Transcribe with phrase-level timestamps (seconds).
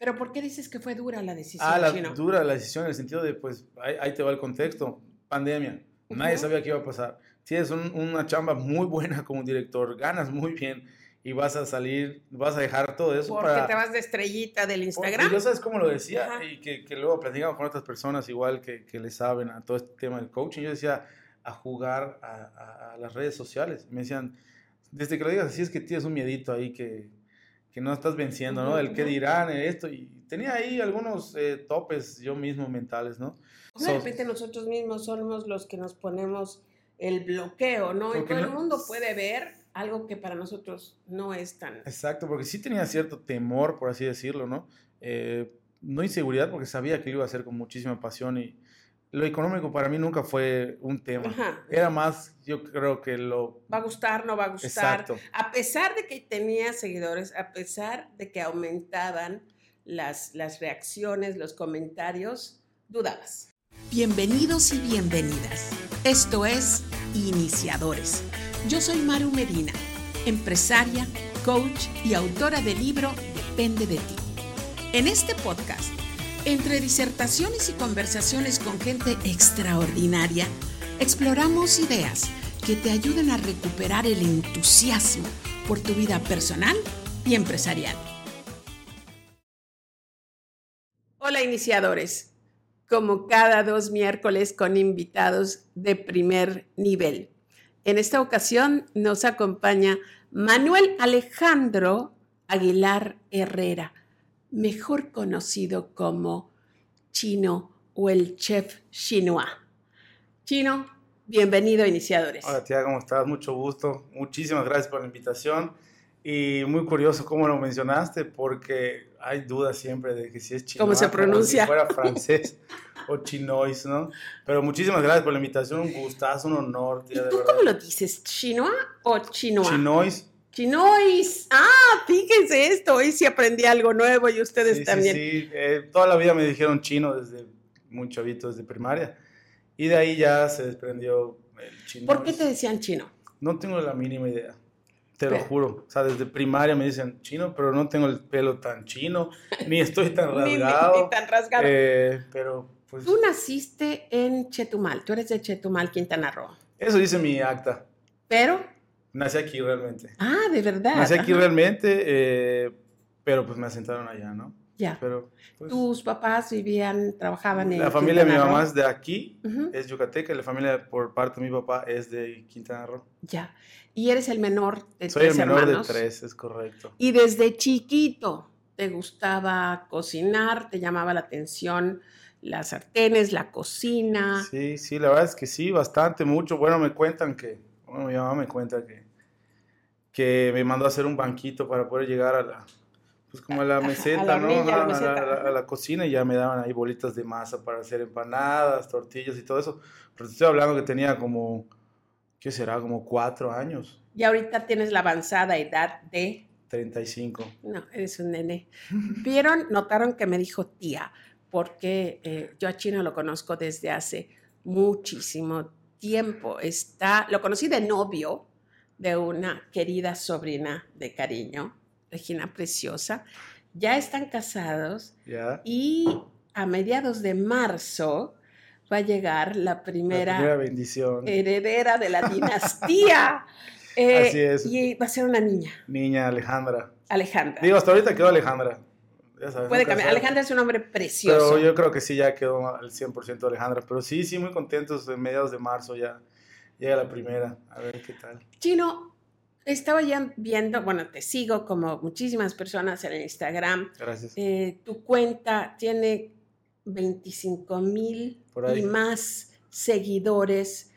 [0.00, 1.62] Pero ¿por qué dices que fue dura la decisión?
[1.70, 2.14] Ah, la, Chino?
[2.14, 4.98] dura la decisión en el sentido de, pues, ahí, ahí te va el contexto.
[5.28, 5.78] Pandemia.
[6.08, 7.18] Nadie sabía qué iba a pasar.
[7.44, 10.88] Tienes un- una chamba muy buena como director, ganas muy bien
[11.22, 13.66] y vas a salir, vas a dejar todo eso Porque para...
[13.66, 15.30] te vas de estrellita del Instagram.
[15.30, 16.44] yo sabes cómo lo decía Ajá.
[16.44, 19.76] y que, que luego platicaba con otras personas igual que, que le saben a todo
[19.76, 20.62] este tema del coaching.
[20.62, 21.06] Yo decía
[21.44, 23.86] a jugar a, a- a las redes sociales.
[23.90, 24.34] Me decían,
[24.92, 27.10] desde que lo digas así es que tienes un miedito ahí que,
[27.72, 28.78] que no estás venciendo, ¿no?
[28.78, 29.10] El qué ujú.
[29.10, 29.88] dirán, esto.
[29.88, 33.36] Y tenía ahí algunos eh, topes yo mismo mentales, ¿no?
[33.78, 36.62] De So- repente nosotros mismos somos los que nos ponemos
[36.98, 38.16] el bloqueo, ¿no?
[38.16, 41.78] Y todo el mundo puede ver algo que para nosotros no es tan...
[41.78, 44.68] Exacto, porque sí tenía cierto temor, por así decirlo, ¿no?
[45.00, 48.58] Eh, no inseguridad, porque sabía que lo iba a hacer con muchísima pasión y
[49.12, 51.28] lo económico para mí nunca fue un tema.
[51.28, 51.64] Ajá.
[51.68, 53.64] Era más, yo creo que lo...
[53.72, 54.70] Va a gustar, no va a gustar.
[55.00, 55.18] Exacto.
[55.32, 59.42] A pesar de que tenía seguidores, a pesar de que aumentaban
[59.84, 63.52] las, las reacciones, los comentarios, dudabas.
[63.90, 65.70] Bienvenidos y bienvenidas.
[66.04, 66.84] Esto es
[67.14, 68.22] Iniciadores.
[68.68, 69.72] Yo soy Maru Medina,
[70.26, 71.06] empresaria,
[71.44, 74.16] coach y autora del libro Depende de ti.
[74.92, 75.90] En este podcast,
[76.52, 80.46] entre disertaciones y conversaciones con gente extraordinaria,
[80.98, 82.28] exploramos ideas
[82.66, 85.28] que te ayuden a recuperar el entusiasmo
[85.68, 86.76] por tu vida personal
[87.24, 87.96] y empresarial.
[91.18, 92.34] Hola iniciadores,
[92.88, 97.30] como cada dos miércoles con invitados de primer nivel.
[97.84, 99.98] En esta ocasión nos acompaña
[100.32, 102.16] Manuel Alejandro
[102.48, 103.94] Aguilar Herrera,
[104.50, 106.50] mejor conocido como
[107.12, 109.46] Chino o el chef chinois.
[110.44, 110.86] Chino,
[111.26, 112.44] bienvenido a Iniciadores.
[112.44, 113.26] Hola tía, ¿cómo estás?
[113.26, 114.06] Mucho gusto.
[114.12, 115.72] Muchísimas gracias por la invitación.
[116.22, 120.84] Y muy curioso cómo lo mencionaste, porque hay dudas siempre de que si es chino.
[120.84, 121.62] ¿Cómo se pronuncia?
[121.62, 122.58] si fuera francés
[123.08, 124.10] o chinois, ¿no?
[124.44, 125.80] Pero muchísimas gracias por la invitación.
[125.80, 127.52] Un gustazo, un honor, ¿Y tía, de tú verdad.
[127.52, 128.22] cómo lo dices?
[128.22, 128.70] ¿Chinois
[129.02, 129.68] o chinois?
[129.68, 130.29] Chinois.
[130.52, 131.46] Chinois.
[131.50, 135.14] Ah, fíjense esto, hoy sí aprendí algo nuevo y ustedes Sí, sí, también.
[135.14, 135.48] sí.
[135.52, 137.46] Eh, toda la vida me dijeron chino desde
[137.90, 139.16] muy chavito, desde primaria.
[139.76, 142.06] Y de ahí ya se desprendió el chino.
[142.06, 143.08] ¿Por qué te decían chino?
[143.40, 144.54] No tengo la mínima idea.
[145.16, 145.84] Te lo Pero- juro.
[145.86, 149.30] O sea, desde primaria me dicen chino, pero no tengo el pelo tan chino,
[149.68, 151.04] ni estoy tan Ni- ni- rasgado.
[151.04, 151.64] ni tan rasgado.
[151.66, 156.48] Eh, pero, pues, Tú naciste en Chetumal, tú eres de Chetumal, Quintana Roo.
[156.78, 157.86] eso dice mi acta.
[158.28, 158.64] Pero,
[159.12, 160.10] Nací aquí realmente.
[160.18, 160.96] ah, de verdad.
[160.96, 161.40] Nací aquí ajá.
[161.40, 162.70] realmente, eh,
[163.24, 164.54] pero pues me asentaron allá, ¿no?
[164.78, 164.96] Ya.
[164.98, 168.52] Pero, pues, Tus papás vivían, trabajaban en la familia de mi Quintana Roo?
[168.52, 169.38] mamá es de aquí,
[169.74, 173.04] es yucateca, y la familia por parte de mi papá es de Quintana Roo.
[173.20, 173.54] Ya.
[173.94, 175.86] Y eres el menor de Soy el tres menor hermanos.
[175.88, 176.92] de tres, es correcto.
[176.96, 182.00] Y desde chiquito te gustaba cocinar, te llamaba la atención
[182.40, 184.42] las sartenes, la cocina.
[184.50, 186.56] Sí, sí, la verdad es que sí, bastante, mucho.
[186.56, 187.60] Bueno, me cuentan que,
[187.90, 189.04] bueno, mi mamá me cuenta que,
[190.12, 192.66] que me mandó a hacer un banquito para poder llegar a la,
[193.30, 194.46] pues como a la Ajá, a meseta, la ¿no?
[194.48, 197.24] orilla, a la meseta, a a la cocina y ya me daban ahí bolitas de
[197.24, 199.80] masa para hacer empanadas, tortillas y todo eso.
[200.16, 201.66] Pero te estoy hablando que tenía como,
[202.38, 202.80] ¿qué será?
[202.80, 206.46] Como cuatro años, Y ahorita tienes la avanzada edad de...
[206.68, 207.44] 35.
[207.64, 208.68] No, eres un nene.
[208.90, 211.12] Vieron, notaron que me dijo tía,
[211.50, 214.28] porque eh, yo a Chino lo conozco desde hace
[214.62, 216.58] muchísimo tiempo.
[216.58, 218.46] Está, lo conocí de novio
[218.98, 221.76] de una querida sobrina de cariño,
[222.10, 223.24] Regina Preciosa.
[223.74, 225.14] Ya están casados
[225.64, 226.06] y
[226.54, 228.34] a mediados de marzo
[228.92, 231.28] va a llegar la La primera, primera bendición.
[231.28, 233.46] heredera de la dinastía.
[233.94, 234.66] Eh, Así es.
[234.66, 236.90] Y va a ser una niña, Niña Alejandra.
[237.08, 237.62] Alejandra.
[237.62, 238.78] Digo, hasta ahorita quedó Alejandra.
[239.40, 240.08] Ya sabes, Puede cambiar.
[240.08, 240.18] sabes.
[240.18, 241.54] Alejandra es un hombre precioso.
[241.54, 243.82] Pero yo creo que sí, ya quedó al 100% Alejandra.
[243.86, 245.08] Pero sí, sí, muy contentos.
[245.08, 246.20] En mediados de marzo ya
[246.78, 247.56] llega la primera.
[247.70, 248.38] A ver qué tal.
[248.58, 249.16] Chino,
[249.64, 253.92] estaba ya viendo, bueno, te sigo como muchísimas personas en Instagram.
[253.98, 254.34] Gracias.
[254.36, 256.32] Eh, tu cuenta tiene
[256.84, 258.44] 25 mil
[258.76, 260.90] y más seguidores.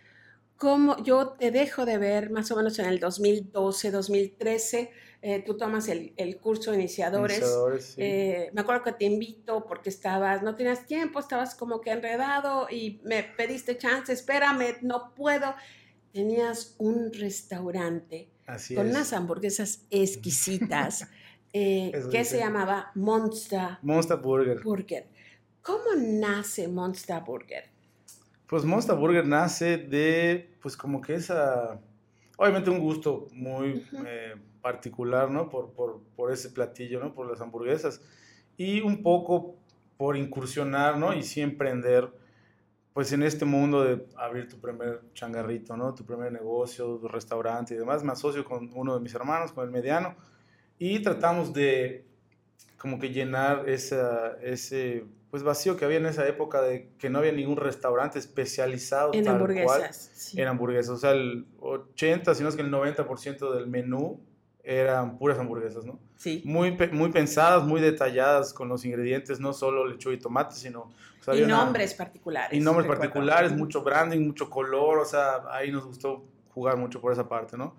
[0.58, 4.92] Como yo te dejo de ver más o menos en el 2012, 2013,
[5.26, 7.38] eh, tú tomas el, el curso de iniciadores.
[7.38, 8.02] Iniciadores, sí.
[8.02, 12.68] Eh, me acuerdo que te invito porque estabas, no tenías tiempo, estabas como que enredado
[12.70, 15.56] y me pediste chance, espérame, no puedo.
[16.12, 18.92] Tenías un restaurante Así con es.
[18.94, 21.08] unas hamburguesas exquisitas
[21.54, 22.26] eh, que dice.
[22.26, 24.62] se llamaba Monster Monster Burger.
[24.62, 25.08] Burger.
[25.62, 27.64] ¿Cómo nace Monster Burger?
[28.48, 31.80] Pues Monster Burger nace de, pues como que esa,
[32.38, 34.04] obviamente un gusto muy Ujú.
[34.06, 35.50] eh, particular, ¿no?
[35.50, 37.14] Por, por, por ese platillo, ¿no?
[37.14, 38.02] Por las hamburguesas.
[38.58, 39.56] y un poco
[39.98, 41.14] por incursionar, ¿no?
[41.14, 42.10] Y sí emprender,
[42.94, 45.94] pues en este mundo de abrir tu primer changarrito, ¿no?
[45.96, 48.04] Tu primer negocio, tu restaurante y demás.
[48.04, 50.16] Me asocio con uno de mis hermanos, con el mediano,
[50.78, 52.06] y tratamos de
[52.78, 57.18] como que llenar esa, ese pues vacío que había en esa época de que no
[57.18, 60.32] había ningún restaurante especializado en hamburguesas.
[60.38, 60.92] En hamburguesas.
[60.92, 64.22] O sea, el 80, si no es que el 90% del menú
[64.64, 66.00] eran puras hamburguesas, ¿no?
[66.18, 66.44] Sí.
[66.46, 70.92] Muy, muy pensadas, muy detalladas con los ingredientes, no solo lechuga y tomate, sino...
[71.34, 72.56] y nombres particulares.
[72.56, 77.12] Y nombres particulares, mucho branding, mucho color, o sea, ahí nos gustó jugar mucho por
[77.12, 77.76] esa parte, ¿no?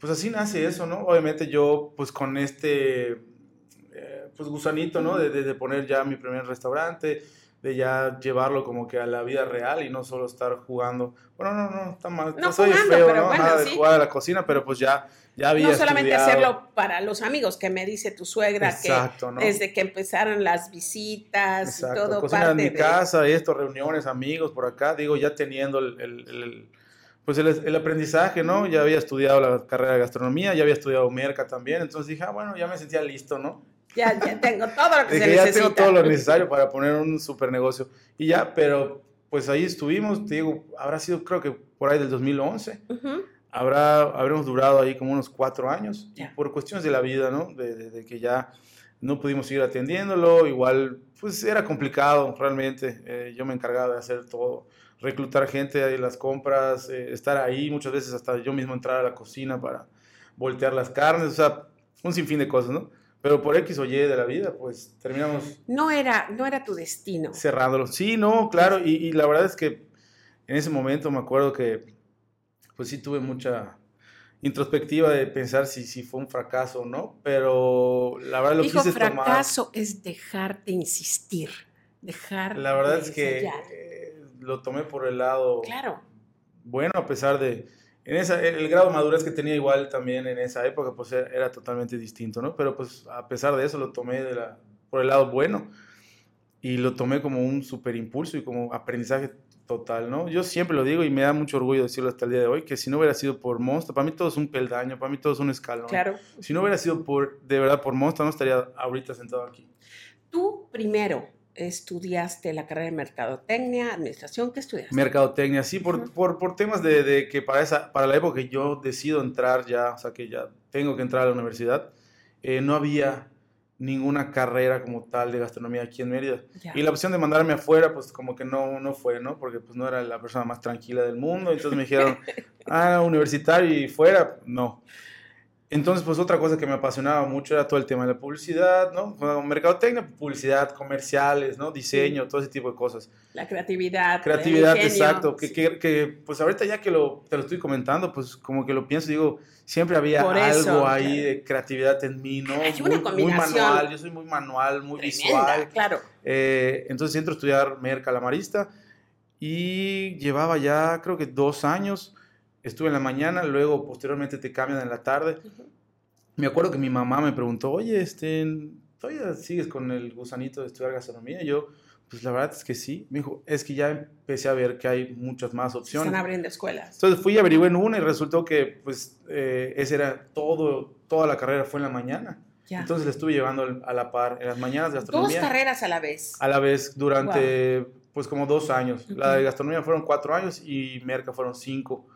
[0.00, 1.02] Pues así nace eso, ¿no?
[1.02, 3.22] Obviamente yo, pues con este,
[4.00, 5.18] eh, pues gusanito, ¿no?
[5.18, 7.22] De, de, poner ya mi primer restaurante,
[7.62, 11.14] de ya llevarlo como que a la vida real y no solo estar jugando.
[11.36, 12.34] Bueno, no, no, está mal.
[12.38, 13.26] No soy feo, pero ¿no?
[13.28, 13.70] Bueno, Nada sí.
[13.70, 15.08] de jugar a la cocina, pero pues ya
[15.38, 19.80] no solamente hacerlo para los amigos, que me dice tu suegra Exacto, que desde que
[19.82, 22.00] empezaron las visitas Exacto.
[22.00, 25.78] y todo Cocinar parte en mi casa, esto, reuniones, amigos por acá, digo, ya teniendo
[25.78, 26.68] el, el, el
[27.24, 28.66] pues el, el, aprendizaje, ¿no?
[28.66, 32.30] Ya había estudiado la carrera de gastronomía, ya había estudiado merca también, entonces dije, ah,
[32.30, 33.62] bueno, ya me sentía listo, ¿no?
[33.96, 35.64] Ya, ya tengo todo lo que dije, se ya necesita.
[35.64, 37.88] tengo todo lo necesario para poner un super negocio.
[38.16, 42.10] Y ya, pero pues ahí estuvimos, te digo, habrá sido creo que por ahí del
[42.10, 42.80] 2011.
[42.88, 46.32] Uh -huh habrá, habremos durado ahí como unos cuatro años, yeah.
[46.34, 47.52] por cuestiones de la vida, ¿no?
[47.54, 48.52] De, de, de, que ya
[49.00, 54.26] no pudimos seguir atendiéndolo, igual, pues era complicado realmente, eh, yo me encargaba de hacer
[54.26, 54.66] todo,
[55.00, 59.14] reclutar gente las compras, eh, estar ahí, muchas veces hasta yo mismo entrar a la
[59.14, 59.86] cocina para
[60.36, 61.62] voltear las carnes, o sea,
[62.02, 62.90] un sinfín de cosas, ¿no?
[63.20, 65.60] Pero por X o Y de la vida, pues terminamos...
[65.66, 67.34] No era, no era tu destino.
[67.34, 67.86] Cerrándolo.
[67.86, 69.88] Sí, no, claro, y, y la verdad es que
[70.46, 71.96] en ese momento me acuerdo que
[72.76, 73.76] pues sí tuve mucha
[74.40, 78.78] introspectiva de pensar si, si fue un fracaso o no, pero la verdad lo Dijo,
[78.78, 79.24] quise fracaso tomar.
[79.26, 81.50] fracaso es dejar de insistir,
[82.00, 86.00] dejar La verdad de es que eh, lo tomé por el lado Claro,
[86.64, 87.66] bueno, a pesar de...
[88.08, 91.28] En esa, el grado de madurez que tenía igual también en esa época, pues era,
[91.28, 92.56] era totalmente distinto, ¿no?
[92.56, 94.58] Pero pues a pesar de eso lo tomé de la,
[94.88, 95.70] por el lado bueno
[96.62, 99.32] y lo tomé como un super impulso y como aprendizaje
[99.66, 100.26] total, ¿no?
[100.26, 102.62] Yo siempre lo digo y me da mucho orgullo decirlo hasta el día de hoy,
[102.62, 105.18] que si no hubiera sido por Monster, para mí todo es un peldaño, para mí
[105.18, 105.88] todo es un escalón.
[105.88, 106.14] claro.
[106.40, 109.68] Si no hubiera sido por, de verdad, por Monster, no estaría ahorita sentado aquí.
[110.30, 111.28] Tú primero
[111.58, 114.94] estudiaste la carrera de mercadotecnia, administración, ¿qué estudiaste?
[114.94, 116.10] Mercadotecnia, sí, por, Ujú.
[116.12, 119.66] por, por temas de, de que para, esa, para la época que yo decido entrar
[119.66, 121.90] ya, o sea, que ya tengo que entrar a la universidad,
[122.42, 123.28] eh, no había
[123.78, 126.42] ninguna carrera como tal de gastronomía aquí en Mérida.
[126.60, 126.72] Ya.
[126.74, 129.38] Y la opción de mandarme afuera, pues como que no, no fue, ¿no?
[129.38, 131.52] Porque pues no era la persona más tranquila del mundo.
[131.52, 132.18] Entonces me dijeron,
[132.66, 134.82] ah, universitario y fuera, no.
[135.70, 138.90] Entonces, pues otra cosa que me apasionaba mucho era todo el tema de la publicidad,
[138.92, 139.16] ¿no?
[139.42, 141.70] Mercadotecnia, publicidad, comerciales, ¿no?
[141.70, 143.10] Diseño, todo ese tipo de cosas.
[143.34, 144.22] La creatividad.
[144.22, 145.36] Creatividad, el ingenio, exacto.
[145.36, 145.52] Que, sí.
[145.52, 148.88] que, que, pues ahorita ya que lo, te lo estoy comentando, pues como que lo
[148.88, 151.22] pienso, digo, siempre había Por algo eso, ahí claro.
[151.22, 152.54] de creatividad en mí, ¿no?
[152.54, 155.68] Hay una muy, muy combinación manual, yo soy muy manual, muy Tremenda, visual.
[155.68, 156.00] claro.
[156.24, 158.70] Eh, entonces entro a estudiar Mer Calamarista
[159.38, 162.14] y llevaba ya creo que dos años.
[162.68, 165.38] Estuve en la mañana, luego posteriormente te cambian en la tarde.
[165.44, 165.66] Ujú.
[166.36, 168.46] Me acuerdo que mi mamá me preguntó, oye, este,
[168.98, 171.42] ¿todavía sigues con el gusanito de estudiar gastronomía?
[171.42, 171.68] Y yo,
[172.08, 173.06] pues la verdad es que sí.
[173.10, 176.06] Me dijo, es que ya empecé a ver que hay muchas más Se opciones.
[176.06, 176.94] Están abriendo escuelas.
[176.94, 181.26] Entonces fui y averigué en una y resultó que pues eh, ese era todo, toda
[181.26, 182.38] la carrera fue en la mañana.
[182.68, 182.80] Ya.
[182.80, 185.40] Entonces la estuve llevando a la par en las mañanas de Dos gastronomía.
[185.40, 186.34] carreras a la vez.
[186.38, 189.08] A la vez durante pues como dos años.
[189.10, 192.06] La de gastronomía fueron cuatro años y merca fueron cinco.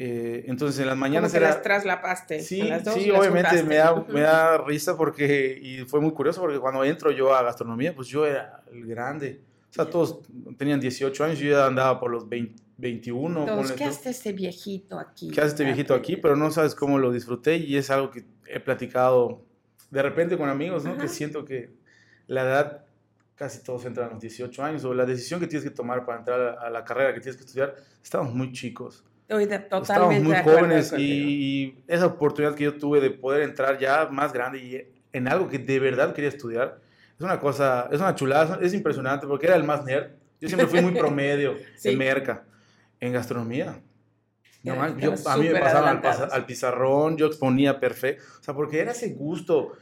[0.00, 1.48] Eh, entonces en las Como mañanas que era...
[1.48, 2.40] las traslapaste.
[2.40, 6.12] Sí, a las dos sí, obviamente me da, me da risa porque, y fue muy
[6.12, 9.40] curioso porque cuando entro yo a gastronomía, pues yo era el grande.
[9.70, 10.20] O sea, todos
[10.56, 13.40] tenían 18 años, yo ya andaba por los 20, 21.
[13.40, 15.30] Entonces, ¿qué hace este viejito aquí?
[15.30, 16.16] ¿Qué hace este viejito aquí?
[16.16, 19.42] Pero no sabes cómo lo disfruté y es algo que he platicado
[19.90, 20.92] de repente con amigos, ¿no?
[20.92, 21.02] Ajá.
[21.02, 21.74] Que siento que
[22.28, 22.84] la edad,
[23.34, 26.18] casi todos entran a los 18 años, o la decisión que tienes que tomar para
[26.18, 29.04] entrar a la carrera que tienes que estudiar, estamos muy chicos.
[29.28, 33.42] Estoy de- Estábamos totalmente muy jóvenes y, y esa oportunidad que yo tuve de poder
[33.42, 34.82] entrar ya más grande y
[35.12, 36.80] en algo que de verdad quería estudiar,
[37.18, 40.12] es una cosa, es una chulada, es impresionante porque era el más nerd.
[40.40, 41.90] Yo siempre fui muy promedio Sí.
[41.90, 42.44] en merca,
[43.00, 43.80] en gastronomía.
[44.62, 48.54] No, yo, a mí me súper pasaban al, al pizarrón, yo exponía perfecto, o sea,
[48.54, 49.72] porque era ese gusto,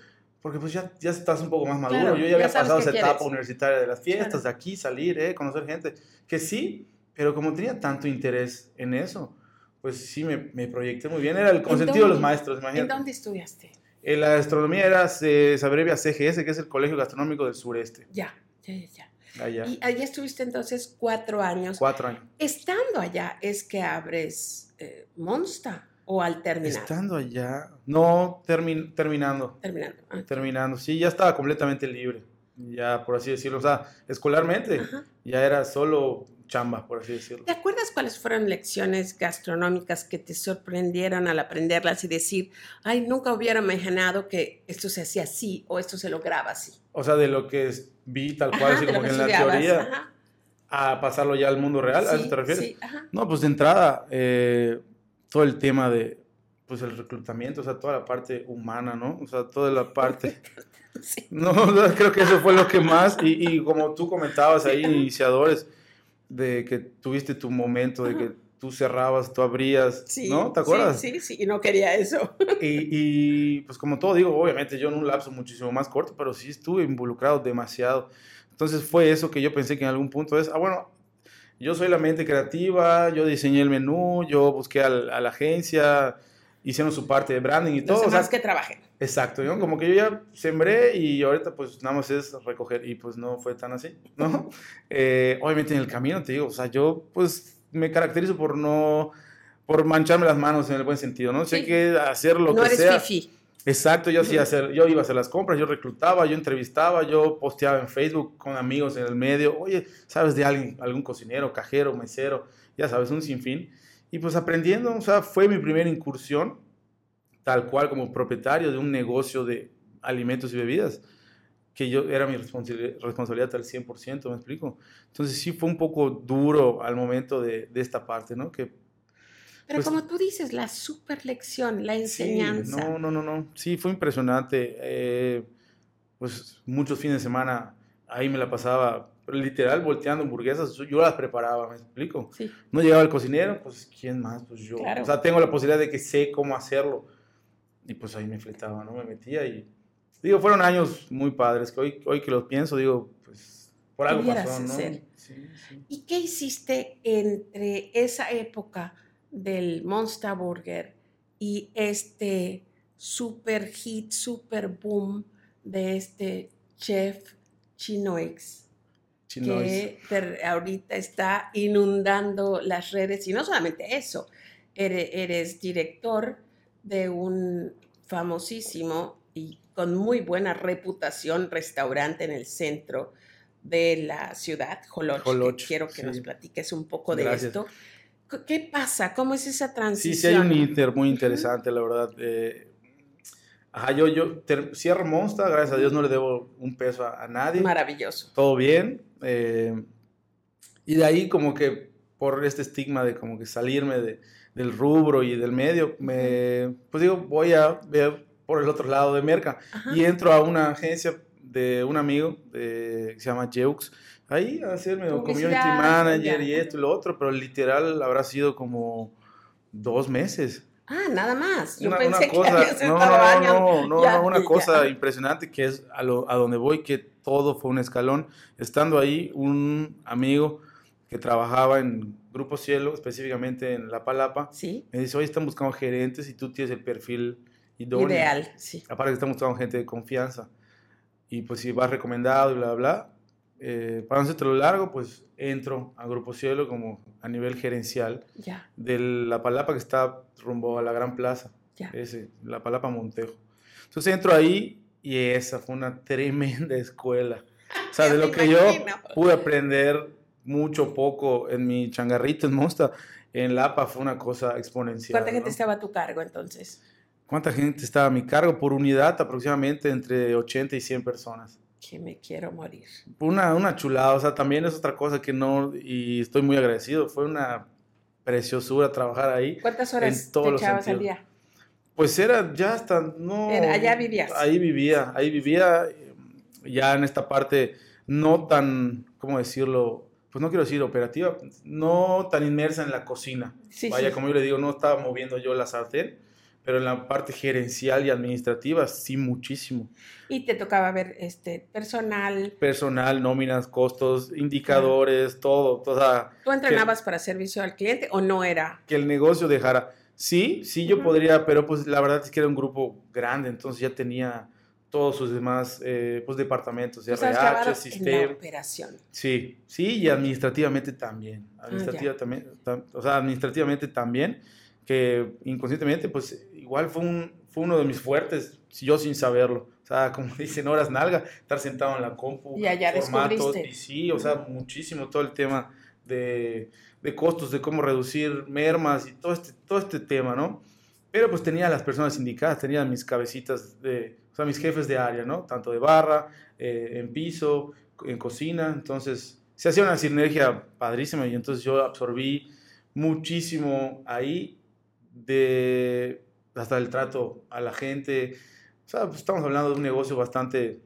[0.43, 2.79] porque pues ya, ya estás un poco más maduro, Claro, yo ya ya había pasado
[2.81, 3.26] esa etapa quieres.
[3.26, 4.43] universitaria de las fiestas, Claro.
[4.43, 5.95] de aquí salir, eh, conocer gente,
[6.26, 9.35] que sí, pero como tenía tanto interés en eso,
[9.80, 12.92] pues sí me, me proyecté muy bien, era el consentido de los maestros, ¿En imagínate.
[12.92, 13.73] dónde estudiaste?
[14.02, 18.06] Eh, la gastronomía era, se, se abrevia CGS, que es el Colegio Gastronómico del Sureste.
[18.12, 18.32] Ya,
[18.62, 19.11] ya, ya.
[19.42, 19.66] Allá.
[19.66, 21.78] Y allá estuviste entonces cuatro años.
[21.78, 22.23] Cuatro años.
[22.38, 26.78] Estando allá es que abres eh, Monster o al terminar.
[26.82, 29.58] Estando allá, no, termi- terminando.
[29.61, 30.02] Terminando.
[30.08, 32.23] ah, Terminando, sí, ya estaba completamente libre.
[32.56, 33.58] Ya, por así decirlo.
[33.58, 35.04] O sea, escolarmente, Ajá.
[35.25, 37.45] ya era solo chamba, por así decirlo.
[37.45, 42.50] ¿Te acuerdas cuáles fueron lecciones gastronómicas que te sorprendieron al aprenderlas y decir,
[42.85, 46.73] ay, nunca hubiera imaginado que esto se hacía así o esto se lograba así?
[46.93, 47.71] O sea, de lo que
[48.05, 50.12] vi tal cual, Ajá, así como que que en la teoría, ajá.
[50.69, 52.65] a pasarlo ya al mundo real, ¿a eso Sí, te refieres?
[52.65, 53.07] Sí, ajá.
[53.12, 54.81] No, pues de entrada, eh,
[55.29, 56.19] todo el tema de,
[56.67, 59.19] pues el reclutamiento, o sea, toda la parte humana, ¿no?
[59.23, 60.41] O sea, toda la parte...
[61.03, 61.26] Sí.
[61.31, 61.53] No,
[61.95, 65.67] creo que eso fue lo que más, y, y como tú comentabas ahí, Sí, iniciadores,
[66.28, 70.52] de que tuviste tu momento, de que tú cerrabas, tú abrías, Sí, ¿no?
[70.52, 71.00] ¿Te sí, acuerdas?
[71.00, 72.35] Sí, sí, y no quería eso.
[72.61, 76.33] Y, y, pues como todo digo, obviamente yo en un lapso muchísimo más corto, pero
[76.33, 78.09] sí estuve involucrado demasiado.
[78.50, 80.88] Entonces fue eso que yo pensé que en algún punto es, ah, bueno,
[81.61, 86.16] yo soy la mente creativa, yo diseñé el menú, yo busqué al- a la agencia,
[86.64, 87.99] hicieron su parte de branding y todo.
[87.99, 88.78] Los o sea, demás que trabajen.
[88.99, 89.59] Exacto, ¿no?
[89.61, 93.38] Como que yo ya sembré y ahorita pues nada más es recoger y pues no
[93.38, 94.49] fue tan así, ¿no?
[94.91, 99.11] Eh, obviamente en el camino te digo, o sea, yo pues me caracterizo por no,
[99.67, 101.45] por mancharme las manos en el buen sentido, ¿no?
[101.45, 101.65] Sé Sí.
[101.67, 103.00] que hacer lo no que eres sea.
[103.00, 103.31] fifi.
[103.67, 104.38] Exacto, yo Ujú.
[104.41, 108.38] hacer, yo iba a hacer las compras, yo reclutaba, yo entrevistaba, yo posteaba en Facebook
[108.38, 112.47] con amigos en el medio, oye, ¿sabes de alguien, algún cocinero, cajero, mesero?
[112.79, 113.71] Ya sabes, un sinfín.
[114.12, 116.61] Y pues aprendiendo, o sea, fue mi primera incursión,
[117.47, 119.71] tal cual como propietario de un negocio de
[120.03, 121.00] alimentos y bebidas,
[121.75, 124.79] que yo era mi responsabili- responsabilidad al 100%, ¿me explico?
[125.07, 128.50] Entonces sí fue un poco duro al momento de, de esta parte, ¿no?
[128.50, 128.67] Que
[129.69, 132.79] Pero Pues- como tú dices, la super lección, la enseñanza.
[132.79, 133.47] Sí, no, no, no, no.
[133.55, 134.76] Sí, fue impresionante.
[134.81, 135.45] Eh,
[136.19, 137.76] pues muchos fines de semana
[138.09, 140.75] ahí me la pasaba literal volteando hamburguesas.
[140.75, 142.29] Yo las preparaba, ¿me explico?
[142.33, 142.50] Sí.
[142.73, 144.43] No llegaba el cocinero, pues ¿quién más?
[144.45, 144.79] Pues yo.
[144.79, 145.03] Claro.
[145.03, 147.07] O sea, tengo la posibilidad de que sé cómo hacerlo.
[147.87, 148.93] Y pues ahí me fletaba, ¿no?
[148.93, 149.69] Me metía y...
[150.23, 154.26] Digo, fueron años muy padres, que hoy, hoy que los pienso, digo, pues por algo
[154.26, 154.75] pasó, ¿no?
[154.75, 155.85] Sí, sí.
[155.88, 158.95] ¿Y qué hiciste entre esa época
[159.31, 160.95] del Monster Burger
[161.38, 162.66] y este
[162.97, 165.25] super hit, super boom
[165.64, 167.35] de este chef
[167.76, 168.64] Chinoix?
[169.28, 169.97] Chinois.
[170.09, 174.28] que ahorita está inundando las redes y no solamente eso,
[174.75, 176.46] eres, eres director
[176.87, 177.73] de un
[178.07, 183.12] famosísimo y con muy buena reputación restaurante en el centro
[183.62, 185.16] de la ciudad, Joloch.
[185.19, 186.02] que Joloch, quiero que sí.
[186.07, 187.49] nos platiques un poco de Gracias.
[187.49, 187.66] esto.
[188.47, 189.12] ¿Qué pasa?
[189.14, 190.33] ¿Cómo es esa Sí, transición?
[190.33, 192.11] sí hay un inter muy interesante, la verdad.
[192.19, 192.69] Eh,
[193.73, 194.43] ajá, yo, yo
[194.75, 197.61] cierro Monster, gracias a Dios no le debo un peso a, a nadie.
[197.61, 198.33] Maravilloso.
[198.35, 199.02] Todo bien.
[199.23, 199.75] eh,
[200.85, 204.21] y de ahí como que por este estigma de como que salirme de-
[204.57, 209.15] del rubro y del medio, me, pues digo, voy a ver por el otro lado
[209.15, 209.59] de Merca.
[209.73, 209.91] Ajá.
[209.95, 213.93] Y entro a una agencia de un amigo de- que se llama Jeux,
[214.29, 216.43] ahí a hacerme community manager ya.
[216.45, 219.13] y esto y lo otro, pero literal habrá sido como
[219.73, 220.67] dos meses.
[220.87, 221.79] Ah, nada más.
[221.81, 224.45] Yo Una, pensé una que cosa, no, no, no, no, Ya, no, una ya.
[224.45, 228.29] cosa impresionante que es a, lo- a donde voy, que todo fue un escalón.
[228.57, 230.61] Estando ahí, un amigo
[231.09, 235.73] que trabajaba en Grupo Cielo, específicamente en La Palapa, Sí, me dice, hoy están buscando
[235.73, 237.39] gerentes y tú tienes el perfil
[237.79, 238.09] idóneo.
[238.09, 238.83] ideal, sí.
[238.89, 240.49] Aparte que están buscando gente de confianza.
[241.29, 243.13] Y pues si vas recomendado y bla, bla, bla.
[243.59, 248.69] Eh, para no lo largo, pues entro a Grupo Cielo como a nivel gerencial Ya,
[248.77, 251.53] de La Palapa que está rumbo a la Gran Plaza.
[251.77, 251.91] ya.
[251.95, 253.35] Ese, La Palapa Montejo.
[253.85, 257.45] Entonces entro ahí y esa fue una tremenda escuela.
[257.91, 258.59] O sea, de lo que yo
[259.15, 260.11] pude aprender
[260.47, 262.93] mucho poco en mi changarrito en Monsta,
[263.33, 265.12] en Lapa fue una cosa exponencial.
[265.12, 265.50] ¿Cuánta gente ¿no?
[265.50, 266.83] estaba a tu cargo entonces?
[267.26, 268.59] ¿Cuánta gente estaba a mi cargo?
[268.59, 271.59] Por unidad aproximadamente entre 80 y 100 personas.
[271.81, 272.85] Que me quiero morir.
[273.19, 277.09] Una, una chulada, o sea, también es otra cosa que no, y estoy muy agradecido,
[277.09, 277.67] fue una
[278.25, 279.61] preciosura trabajar ahí.
[279.61, 281.25] ¿Cuántas horas todos te los echabas al día?
[281.95, 283.50] Pues era ya hasta, no...
[283.50, 284.33] Era- allá vivías.
[284.37, 285.87] Ahí vivía, ahí vivía,
[286.65, 287.75] ya en esta parte
[288.07, 290.09] no tan, ¿cómo decirlo?
[290.37, 293.55] Pues no quiero decir operativa, no tan inmersa en la cocina.
[293.71, 294.12] Sí, Vaya, sí.
[294.14, 296.19] como yo le digo, no estaba moviendo yo la sartén,
[296.62, 299.88] pero en la parte gerencial y administrativa sí muchísimo.
[300.28, 302.52] Y te tocaba ver este personal.
[302.61, 305.83] Personal, nóminas, costos, indicadores, todo.
[305.87, 308.83] O sea, ¿Tú entrenabas para servicio al cliente o no era?
[308.87, 309.95] que el negocio dejara.
[310.16, 313.81] Sí, sí, yo podría, pero pues la verdad es que era un grupo grande, entonces
[313.81, 314.50] ya tenía
[314.97, 318.33] todos sus demás eh, pues, departamentos, de RH, sistema.
[318.33, 318.97] operación.
[319.11, 321.47] Sí, sí, y administrativamente también.
[321.59, 322.49] Ah, administrativamente,
[322.95, 324.41] o sea, administrativamente también,
[324.87, 329.69] que inconscientemente, pues igual fue, un, fue uno de mis fuertes, yo sin saberlo.
[329.83, 333.73] O sea, como dicen, horas nalga, estar sentado en la compu, y allá formatos, y
[333.73, 335.75] sí, o sea, muchísimo todo el tema
[336.07, 336.71] de,
[337.03, 340.62] de, costos, de cómo reducir mermas y todo este, todo este tema, ¿no?
[341.16, 344.99] Pero pues tenía las personas indicadas, tenía mis cabecitas de, o sea, mis jefes de
[344.99, 345.46] área, ¿no?
[345.46, 347.73] Tanto de barra, eh, en piso,
[348.04, 352.52] en cocina, entonces se hacía una sinergia padrísima y entonces yo absorbí
[352.92, 354.61] muchísimo ahí
[355.11, 356.23] de
[356.54, 358.37] hasta el trato a la gente.
[358.85, 360.82] O sea, pues estamos hablando de un negocio bastante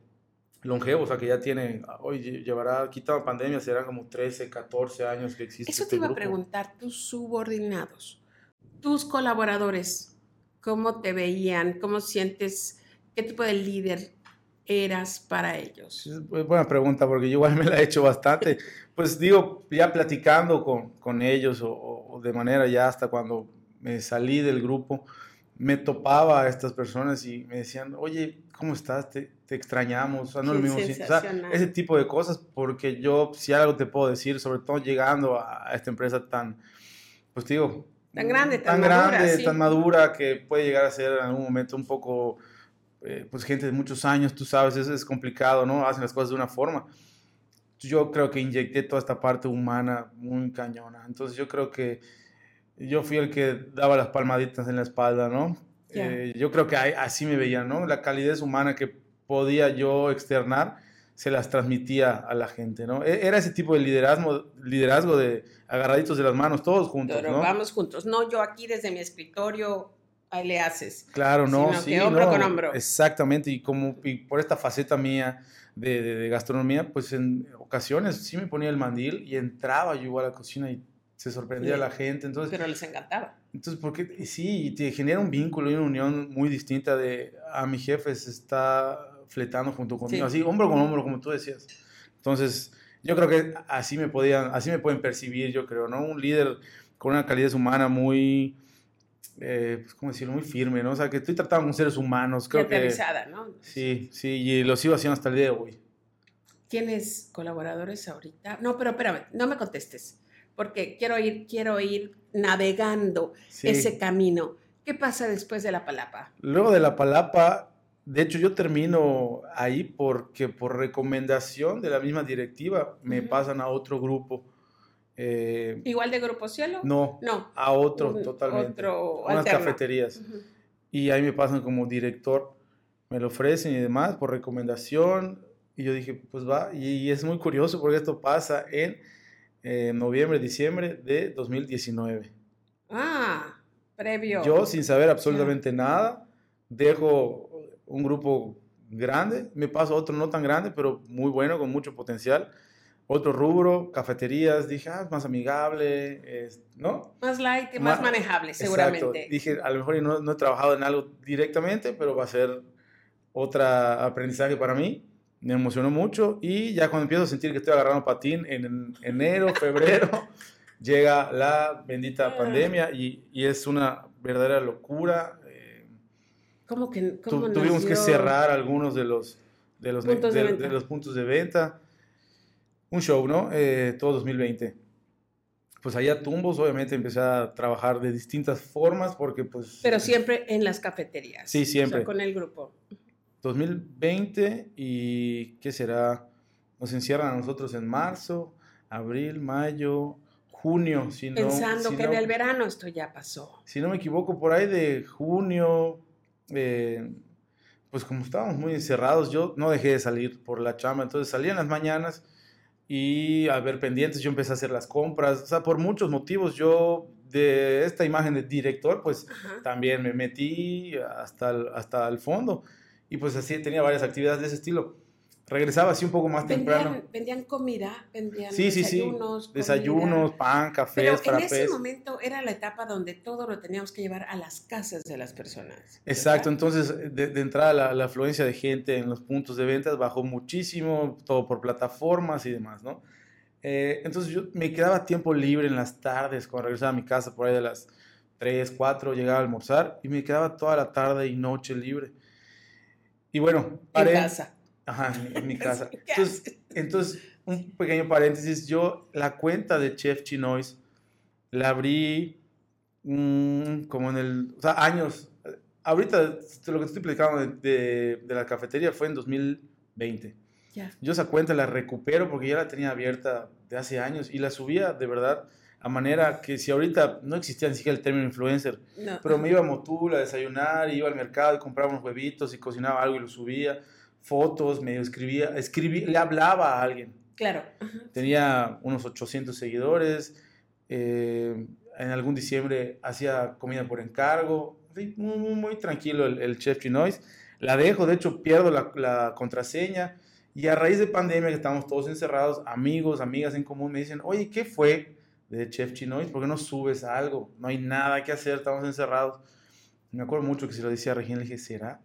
[0.63, 5.35] longevo, o sea, que ya tiene, hoy llevará, quitado pandemia, serán como 13, 14 años
[5.35, 5.73] que existe.
[5.73, 8.23] Eso te este iba a preguntar, tus subordinados,
[8.81, 10.10] tus colaboradores,
[10.61, 11.79] ¿cómo te veían?
[11.81, 12.81] ¿Cómo sientes?
[13.15, 14.13] ¿Qué tipo de líder
[14.67, 16.07] eras para ellos?
[16.07, 18.59] Es buena pregunta, porque yo igual me la he hecho bastante.
[18.95, 23.49] Pues digo, ya platicando con, con ellos o, o, de manera ya hasta cuando
[23.81, 25.05] me salí del grupo,
[25.57, 29.11] me topaba a estas personas y me decían, oye, ¿cómo estás?
[29.11, 30.31] Te, te extrañamos.
[30.31, 30.79] O sea, no lo mismo.
[30.79, 34.79] O sea, ese tipo de cosas, porque yo, si algo te puedo decir, sobre todo
[34.79, 36.59] llegando a esta empresa tan,
[37.35, 41.13] pues digo, tan grande, tan, tan madura, grande, tan madura, que puede llegar a ser
[41.13, 42.39] en algún momento un poco
[43.03, 45.87] eh, pues gente de muchos años, tú sabes, eso es complicado, ¿no?
[45.87, 46.87] Hacen las cosas de una forma.
[47.79, 51.05] Yo creo que inyecté toda esta parte humana muy cañona.
[51.07, 52.01] Entonces yo creo que
[52.77, 55.57] yo fui el que daba las palmaditas en la espalda, ¿no?
[55.89, 57.87] Eh, yo creo que así me veían, ¿no?
[57.87, 58.87] La calidez humana que
[59.27, 60.77] podía yo externar
[61.21, 63.05] se las transmitía a la gente, ¿no?
[63.05, 67.33] E, era ese tipo de liderazgo, liderazgo de agarraditos de las manos, todos juntos, Pero
[67.33, 67.41] ¿no?
[67.41, 68.07] vamos juntos.
[68.07, 69.93] No, yo aquí desde mi escritorio
[70.31, 71.07] ahí le haces.
[71.13, 71.99] Claro, no, sí.
[71.99, 72.73] hombro con hombro.
[72.73, 75.43] Exactamente, y como y por esta faceta mía
[75.77, 80.23] de, de, gastronomía, pues en ocasiones sí me ponía el mandil y entraba yo a
[80.23, 80.83] la cocina y
[81.17, 82.27] se sorprendía a la gente.
[82.29, 83.37] Entonces, Pero les encantaba.
[83.53, 87.79] Entonces, porque sí, te genera un vínculo y una unión muy distinta de a mi
[87.79, 91.67] jefe se está fletando junto conmigo, así hombro con hombro, como tú decías.
[92.17, 96.05] Entonces, yo creo que así me podían, así me pueden percibir, yo creo, ¿no?
[96.05, 96.59] Un líder
[96.99, 98.57] con una calidad humana muy,
[99.41, 100.35] eh, pues, ¿cómo decirlo?
[100.35, 100.91] Muy firme, ¿no?
[100.91, 102.49] O sea, que estoy tratando con seres humanos.
[102.49, 102.93] Creo que,
[103.31, 103.55] ¿no?
[103.63, 105.81] Sí, sí, y lo sigo haciendo hasta el día de hoy.
[106.69, 108.59] ¿Tienes colaboradores ahorita?
[108.61, 110.19] No, pero espérame, no me contestes,
[110.55, 114.57] porque quiero ir, quiero ir navegando ese camino.
[114.85, 116.33] ¿Qué pasa después de la palapa?
[116.41, 117.70] Luego de la palapa,
[118.11, 123.69] de hecho yo termino ahí porque por recomendación de la misma directiva me pasan a
[123.69, 124.45] otro grupo
[125.23, 126.81] eh, ¿Igual de Grupo Cielo?
[126.83, 127.51] No, no.
[127.55, 128.87] a otro totalmente.
[128.87, 130.23] Otro unas cafeterías.
[130.91, 132.55] Y ahí me pasan como director,
[133.11, 135.45] me lo ofrecen y demás por recomendación.
[135.77, 136.71] Y yo dije, pues va.
[136.73, 138.97] Y, es muy curioso porque esto pasa en
[139.63, 142.33] eh, noviembre, diciembre de 2019.
[142.89, 143.61] Ah,
[143.97, 144.43] previo.
[144.43, 146.27] Yo sin saber absolutamente nada,
[146.71, 147.50] dejo
[147.91, 148.57] un grupo
[148.89, 152.51] grande, me paso a otro no tan grande, pero muy bueno, con mucho potencial
[153.13, 157.17] otro rubro, cafeterías, dije, ah, más amigable, ¿no?
[157.21, 159.27] Más light, más, más manejable, seguramente.
[159.29, 162.63] Dije, a lo mejor no, no, he trabajado en algo directamente, pero va a ser
[163.33, 165.05] otro aprendizaje para mí.
[165.41, 169.53] Me emocionó mucho y ya cuando empiezo a sentir que estoy agarrando patín en enero,
[169.57, 170.29] febrero,
[170.81, 172.37] llega la bendita ah.
[172.39, 175.40] pandemia y, y, es una verdadera locura.
[176.71, 179.41] ¿Cómo que cómo Tuvimos que cerrar algunos de los,
[179.81, 181.81] de los, de los puntos de venta
[182.91, 183.51] un show, ¿no?
[183.53, 184.77] Eh, todo 2020.
[185.83, 189.81] Pues allá tumbos, obviamente empecé a trabajar de distintas formas porque pues...
[189.83, 191.51] Pero siempre en las cafeterías.
[191.51, 192.05] Sí, siempre.
[192.05, 192.73] con el grupo.
[193.43, 196.29] 2020 y ¿qué será?
[196.79, 198.55] Nos encierran a nosotros en marzo,
[198.91, 200.19] abril, mayo,
[200.53, 201.11] junio.
[201.11, 203.61] Si Pensando que en el verano esto ya pasó.
[203.65, 205.99] Si no me equivoco, por ahí de junio,
[206.55, 207.13] eh,
[207.91, 211.51] pues como estábamos muy encerrados, yo no dejé de salir por la chamba, entonces salía
[211.51, 212.25] en las mañanas
[212.87, 216.55] y a ver pendientes, yo empecé a hacer las compras, o sea, por muchos motivos
[216.55, 219.27] yo de esta imagen de director, pues
[219.63, 222.65] también me metí hasta el, hasta el fondo
[223.09, 224.97] y pues así tenía varias actividades de ese estilo
[225.51, 227.03] regresaba así un poco más temprano.
[227.13, 229.45] Vendían comida, vendían sí, desayunos.
[229.45, 229.59] Sí, sí.
[229.59, 234.01] Desayunos, pan, café, Pero en ese momento era la etapa donde todo lo teníamos que
[234.01, 236.01] llevar a las casas de las personas.
[236.07, 241.19] Exacto, entonces de, entrada la, afluencia de gente en los puntos de ventas bajó muchísimo,
[241.27, 243.03] todo por plataformas y demás, ¿no?
[243.63, 247.35] Eh, entonces yo me quedaba tiempo libre en las tardes cuando regresaba a mi casa
[247.35, 247.89] por ahí de las
[248.39, 252.13] 3, 4, llegaba a almorzar y me quedaba toda la tarde y noche libre.
[253.33, 254.15] Y bueno, paré.
[254.15, 254.55] En casa.
[254.91, 255.89] Ajá, en, mi casa.
[256.07, 260.79] Entonces, entonces, un pequeño paréntesis, yo la cuenta de Chef Chinois
[261.53, 262.41] la abrí
[263.05, 265.29] mm, como en el, o sea, años.
[265.83, 270.37] Ahorita lo que estoy platicando de, de, la cafetería fue en 2020.
[270.75, 270.91] Ya.
[271.01, 274.51] Yo esa cuenta la recupero porque ya la tenía abierta de hace años y la
[274.51, 275.49] subía de verdad
[275.81, 278.79] a manera que si ahorita no existía ni siquiera el término influencer,
[279.23, 282.59] pero me iba a Motul a desayunar, iba al mercado y compraba unos huevitos y
[282.59, 283.81] cocinaba algo y lo subía,
[284.23, 287.15] fotos, me escribía, escribía le hablaba a alguien.
[287.35, 287.63] Claro.
[288.13, 290.37] Tenía unos 800 seguidores,
[290.89, 291.67] eh,
[291.99, 294.79] en algún diciembre hacía comida por encargo,
[295.17, 297.21] muy, muy, tranquilo el, chef Chinois.
[297.59, 300.17] La dejo, de hecho pierdo la, la contraseña
[300.55, 304.21] y a raíz de pandemia que estamos todos encerrados, amigos, amigas en común me dicen,
[304.23, 305.21] oye, ¿qué fue?
[305.51, 307.51] de Chef Chinois, ¿por qué no subes algo?
[307.59, 309.41] No hay nada que hacer, estamos encerrados.
[310.13, 312.01] Me acuerdo mucho que se lo decía a Regina, le dije, ¿será?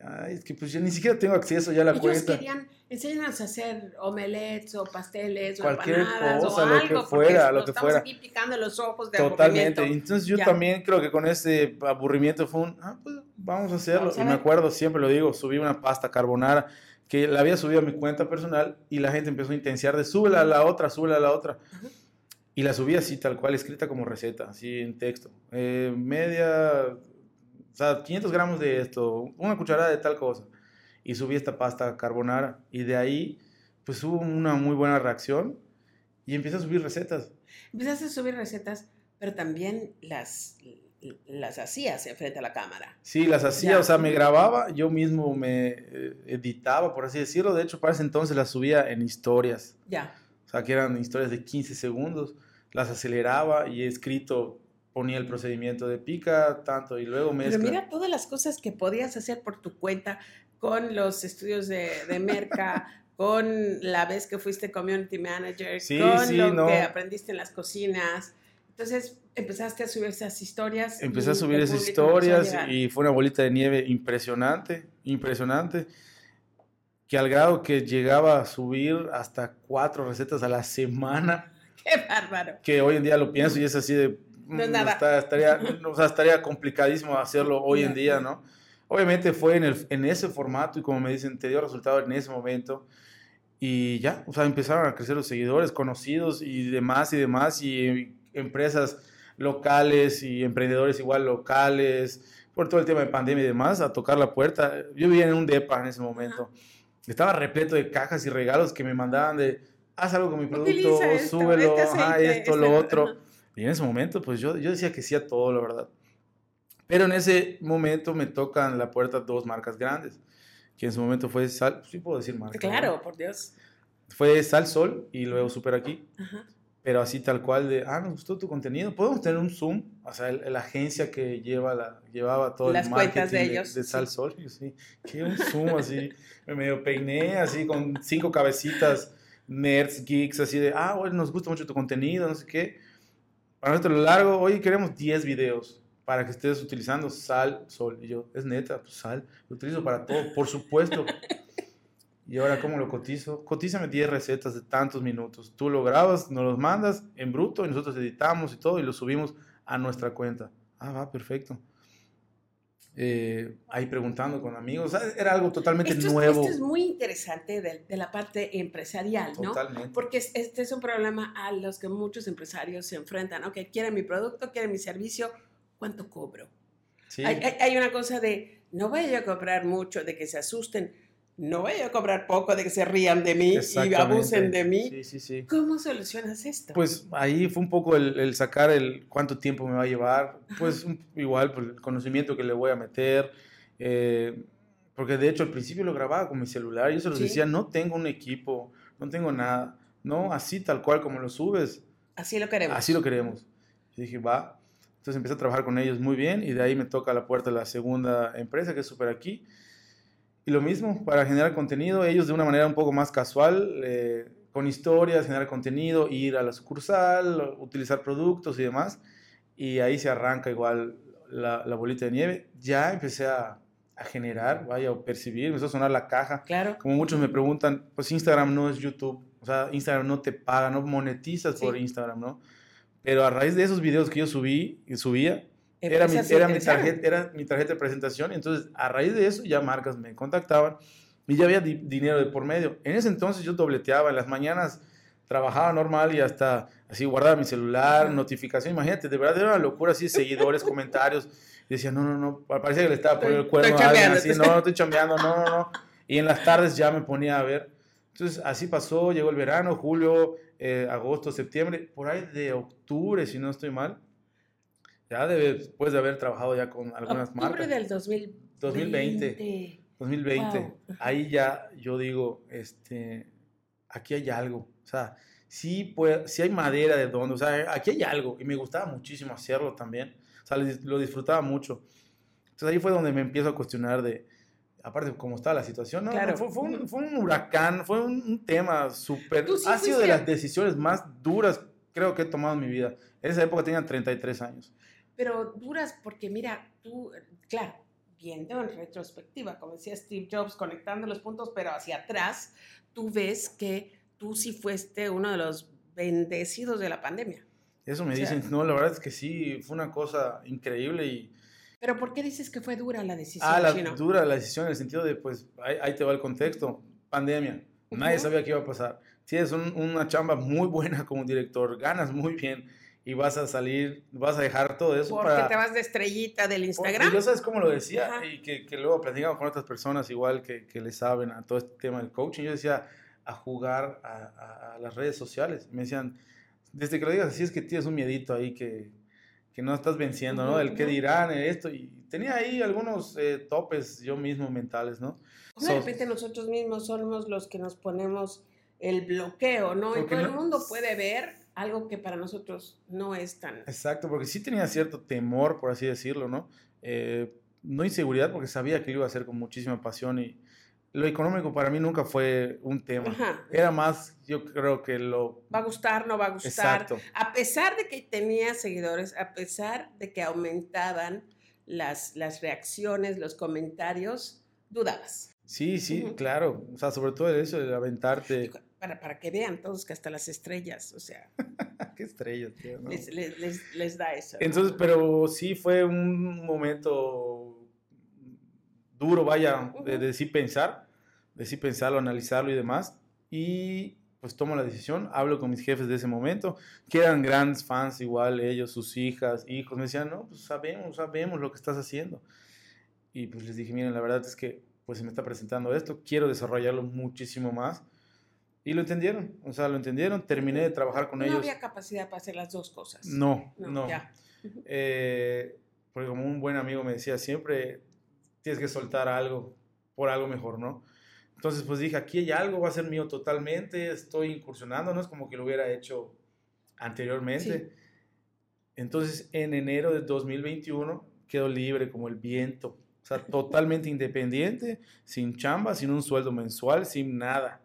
[0.00, 2.38] Ay, es que pues yo ni siquiera tengo acceso ya a la Ellos cuenta.
[2.38, 7.06] querían, enséñanos a hacer omelets o pasteles Cualquier o empanadas cosa, o lo algo, que
[7.08, 7.98] fuera, lo que estamos fuera.
[7.98, 9.82] aquí picando los ojos de Totalmente.
[9.82, 14.12] Entonces yo también creo que con ese aburrimiento fue un, ah, pues vamos a hacerlo.
[14.16, 16.68] y me acuerdo, siempre lo digo, subí una pasta carbonara
[17.08, 20.04] que la había subido a mi cuenta personal y la gente empezó a intensiar de
[20.04, 21.58] súbela a la otra, súbela a la otra.
[22.54, 25.30] Y la subí así, tal cual, escrita como receta, así en texto.
[25.52, 26.96] Eh, media,
[27.78, 30.44] sea, 500 gramos de esto, una cucharada de tal cosa.
[31.04, 32.60] Y subí esta pasta carbonara.
[32.70, 33.38] Y de ahí,
[33.84, 35.58] pues hubo una muy buena reacción
[36.26, 37.32] y empecé a subir recetas.
[37.72, 38.88] Empezaste a subir recetas,
[39.18, 40.58] pero también las,
[41.26, 42.98] las hacías frente a la cámara.
[43.02, 47.54] Sí, las hacía, o sea, me grababa, yo mismo me eh, editaba, por así decirlo.
[47.54, 49.76] De hecho, para ese entonces las subía en historias.
[49.86, 50.14] Ya.
[50.44, 52.34] O sea, que eran historias de 15 segundos
[52.72, 54.60] las aceleraba y he escrito,
[54.92, 57.58] ponía el procedimiento de pica, tanto, y luego mezcla.
[57.58, 60.18] Pero mira todas las cosas que podías hacer por tu cuenta
[60.58, 66.66] con los estudios de, de Merca, con la vez que fuiste community manager, con lo
[66.66, 68.34] que aprendiste en las cocinas.
[68.70, 71.02] Entonces empezaste a subir esas historias.
[71.02, 75.86] Empecé a subir esas historias y fue una bolita de nieve impresionante, impresionante,
[77.08, 81.52] que al grado que llegaba a subir hasta cuatro recetas a la semana.
[81.84, 82.58] Qué bárbaro.
[82.62, 84.18] Que hoy en día lo pienso y es así de...
[84.48, 85.18] No es mm, nada.
[85.18, 88.42] estaría, o sea, estaría complicadísimo hacerlo hoy en día, ¿no?
[88.88, 92.10] Obviamente fue en, el, en ese formato y como me dicen, te dio resultado en
[92.12, 92.86] ese momento.
[93.60, 98.16] Y ya, o sea, empezaron a crecer los seguidores, conocidos y demás y demás, y
[98.32, 98.98] empresas
[99.36, 104.16] locales y emprendedores igual locales, por todo el tema de pandemia y demás, a tocar
[104.18, 104.84] la puerta.
[104.94, 106.50] Yo vivía en un DEPA en ese momento.
[107.06, 109.62] Estaba repleto de cajas y regalos que me mandaban de,
[109.96, 113.27] haz algo con mi producto, súbelo, este esto, lo otro.
[113.58, 115.88] Y en ese momento, pues yo, yo decía que sí a todo, la verdad.
[116.86, 120.20] Pero en ese momento me tocan la puerta dos marcas grandes,
[120.76, 122.56] que en su momento fue Sal, sí puedo decir marca.
[122.56, 123.54] Claro, por Dios.
[124.10, 126.08] Fue Sal Sol y luego Super Aquí.
[126.84, 128.94] Pero así tal cual de, ah, nos gustó tu contenido.
[128.94, 132.92] Podemos tener un Zoom, o sea, la agencia que lleva la, llevaba todo Las el
[132.92, 133.74] marketing de, ellos.
[133.74, 134.36] de, Sal Sol.
[134.38, 134.72] Yo sí,
[135.04, 136.10] que un Zoom así,
[136.46, 139.16] me medio peiné así con cinco cabecitas
[139.48, 142.87] nerds, geeks, así de, ah, bueno, nos gusta mucho tu contenido, no sé qué.
[143.60, 147.98] Para nuestro largo, hoy queremos 10 videos para que estés utilizando sal, sol.
[148.00, 151.04] Y yo, es neta, pues sal, lo utilizo para todo, por supuesto.
[152.28, 153.44] y ahora, ¿cómo lo cotizo?
[153.44, 155.54] Cotízame 10 recetas de tantos minutos.
[155.56, 158.92] Tú lo grabas, nos los mandas en bruto y nosotros editamos y todo y lo
[158.92, 159.34] subimos
[159.66, 160.52] a nuestra cuenta.
[160.78, 161.58] Ah, va, perfecto.
[163.00, 164.92] Eh, ahí preguntando con amigos.
[165.16, 166.42] era algo totalmente nuevo.
[166.42, 169.50] Esto es muy interesante de, la parte empresarial, ¿no?
[169.50, 169.90] Totalmente.
[169.90, 173.44] Porque este es un problema a los que muchos empresarios se enfrentan.
[173.44, 175.30] Ok, quieren mi producto, quieren mi servicio,
[175.78, 176.48] ¿cuánto cobro?
[177.06, 177.24] Sí.
[177.24, 180.92] Hay, hay, una cosa de, no voy a cobrar mucho, de que se asusten
[181.38, 184.90] no voy a cobrar poco de que se rían de mí y abusen de mí.
[184.90, 185.42] Sí, sí, sí.
[185.44, 186.74] ¿Cómo solucionas esto?
[186.74, 190.84] Pues ahí fue un poco el, sacar el cuánto tiempo me va a llevar, pues
[191.14, 193.30] igual por el conocimiento que le voy a meter,
[193.78, 194.36] eh,
[194.96, 197.68] porque de hecho al principio lo grababa con mi celular, yo se los decía, no
[197.68, 201.84] tengo un equipo, no tengo nada, no, así tal cual como lo subes.
[202.16, 202.76] Así lo queremos.
[202.76, 203.46] Así lo queremos.
[203.96, 204.58] Y dije, va.
[204.96, 207.50] Entonces empecé a trabajar con ellos muy bien y de ahí me toca la puerta
[207.50, 209.46] de la segunda empresa que es Super Aquí
[210.48, 214.30] y lo mismo, para generar contenido, ellos de una manera un poco más casual, eh,
[214.50, 218.98] con historias, generar contenido, ir a la sucursal, utilizar productos y demás.
[219.56, 220.96] Y ahí se arranca igual
[221.28, 222.50] la, la bolita de nieve.
[222.58, 223.58] Ya empecé a,
[223.94, 226.44] a, generar, vaya, a percibir, empezó a sonar la caja.
[226.44, 226.78] Claro.
[226.78, 230.70] Como muchos me preguntan, pues Instagram no es YouTube, o sea, Instagram no te paga,
[230.70, 232.40] no monetizas por Instagram, ¿no?
[233.02, 235.46] Pero a raíz de esos videos que yo subí y subía,
[235.80, 238.32] era mi, era, mi tarjeta, era mi tarjeta de presentación.
[238.32, 240.76] Entonces, a raíz de eso, ya marcas me contactaban
[241.26, 242.78] y ya había dinero de por medio.
[242.84, 244.10] En ese entonces yo dobleteaba.
[244.10, 244.80] En las mañanas
[245.28, 248.72] trabajaba normal y hasta así guardaba mi celular, notificación.
[248.74, 251.28] Imagínate, de verdad era una locura, así, seguidores, comentarios.
[251.68, 254.30] Y decía, no, no, no, parecía que le estaba poniendo el cuerno a alguien, así,
[254.30, 255.72] no, no estoy chambeando, no, no, no.
[256.06, 257.70] Y en las tardes ya me ponía a ver.
[258.14, 263.38] Entonces, así pasó, llegó el verano, julio, eh, agosto, septiembre, por ahí de octubre, si
[263.38, 263.98] no estoy mal.
[265.10, 267.68] Ya después de haber trabajado ya con algunas octubre marcas.
[267.68, 267.88] del
[268.58, 269.80] 2020.
[269.98, 270.74] 2020.
[271.00, 273.26] Ahí ya yo digo, este,
[273.88, 274.68] aquí hay algo.
[274.84, 275.16] O sea,
[275.46, 278.36] sí, puede, sí hay madera de donde, o sea, aquí hay algo.
[278.38, 280.14] Y me gustaba muchísimo hacerlo también.
[280.44, 281.82] O sea, lo disfrutaba mucho.
[282.50, 284.26] Entonces ahí fue donde me empiezo a cuestionar de,
[284.82, 286.10] aparte cómo estaba la situación, ¿no?
[286.10, 286.36] Claro.
[286.36, 289.46] Fue, fue, un, huracán, fue un, tema súper...
[289.66, 291.60] ha sido de las decisiones más duras
[291.98, 292.94] creo que he tomado en mi vida.
[293.20, 294.72] En esa época tenía 33 años.
[295.18, 297.10] Pero duras porque mira, tú,
[297.48, 297.74] claro,
[298.16, 302.54] viendo en retrospectiva, como decía Steve Jobs, conectando los puntos, pero hacia atrás,
[302.92, 307.44] tú ves que tú sí fuiste uno de los bendecidos de la pandemia.
[307.84, 311.34] Eso me dicen, no, la verdad es que sí, fue una cosa increíble y...
[311.80, 313.50] Pero ¿por qué dices que fue dura la decisión?
[313.52, 315.48] Ah, la, dura la decisión en el sentido de, pues,
[315.82, 319.00] ahí, te va el contexto, pandemia, nadie sabía qué iba a pasar.
[319.24, 322.68] Tienes una chamba muy buena como director, ganas muy bien,
[323.04, 326.64] y vas a salir, vas a dejar todo eso Porque te vas de estrellita del
[326.64, 327.08] Instagram.
[327.08, 330.42] Y yo sabes cómo lo decía y que, que, luego platicamos con otras personas igual
[330.42, 332.42] que, que, le saben a todo este tema del coaching.
[332.42, 332.86] Yo decía
[333.24, 335.68] a jugar a, a, las redes sociales.
[335.70, 336.18] Me decían,
[336.72, 338.90] desde que lo digas así es que tienes un miedito ahí que,
[339.52, 340.60] que no estás venciendo, ¿no?
[340.60, 341.70] El qué dirán, esto.
[341.70, 345.18] Y tenía ahí algunos eh, topes yo mismo mentales, ¿no?
[345.66, 348.44] de repente nosotros mismos somos los que nos ponemos
[348.78, 349.98] el bloqueo, ¿no?
[349.98, 353.58] y todo el mundo puede ver algo que para nosotros no es tan...
[353.60, 356.48] Exacto, porque sí tenía cierto temor, por así decirlo, ¿no?
[356.82, 360.40] Eh, no inseguridad, porque sabía que lo iba a hacer con muchísima pasión y
[360.92, 363.14] lo económico para mí nunca fue un tema.
[363.50, 365.42] Era más, yo creo que lo...
[365.52, 366.82] Va a gustar, no va a gustar.
[366.82, 366.98] Exacto.
[367.12, 371.24] A pesar de que tenía seguidores, a pesar de que aumentaban
[371.66, 375.34] las, las reacciones, los comentarios, dudabas.
[375.44, 376.64] Sí, sí, claro.
[376.72, 380.28] O sea, sobre todo eso de aventarte para, para que vean todos que hasta las
[380.28, 381.30] estrellas, o sea.
[381.96, 382.80] ¿Qué estrellas, tío?
[382.88, 384.36] Les, les, les, da eso.
[384.40, 387.66] Entonces, pero sí fue un momento
[388.98, 390.86] duro, vaya, de, de, sí pensar,
[391.34, 392.96] de sí pensarlo, analizarlo y demás.
[393.30, 396.56] Y pues tomo la decisión, hablo con mis jefes de ese momento,
[396.88, 401.40] que eran grandes fans igual, ellos, sus hijas, hijos, me decían, no, pues sabemos, sabemos
[401.40, 402.20] lo que estás haciendo.
[403.12, 406.00] Y pues les dije, miren, la verdad es que pues se me está presentando esto,
[406.04, 407.82] quiero desarrollarlo muchísimo más
[408.64, 411.34] y lo entendieron, o sea, lo entendieron, terminé de trabajar con ellos.
[411.34, 413.06] No había capacidad para hacer las dos cosas.
[413.06, 413.86] No, no.
[414.66, 415.58] Eh,
[415.92, 417.82] porque como un buen amigo me decía, siempre
[418.40, 419.56] tienes que soltar algo
[419.96, 420.84] por algo mejor, ¿no?
[421.34, 425.08] Entonces, pues dije, aquí hay algo, va a ser mío totalmente, estoy incursionando, no es
[425.08, 426.14] como que lo hubiera hecho
[426.76, 427.72] anteriormente.
[428.76, 435.36] Entonces, en enero de 2021 quedo libre como el viento, o sea, totalmente independiente, sin
[435.36, 437.60] chamba, sin un sueldo mensual, sin nada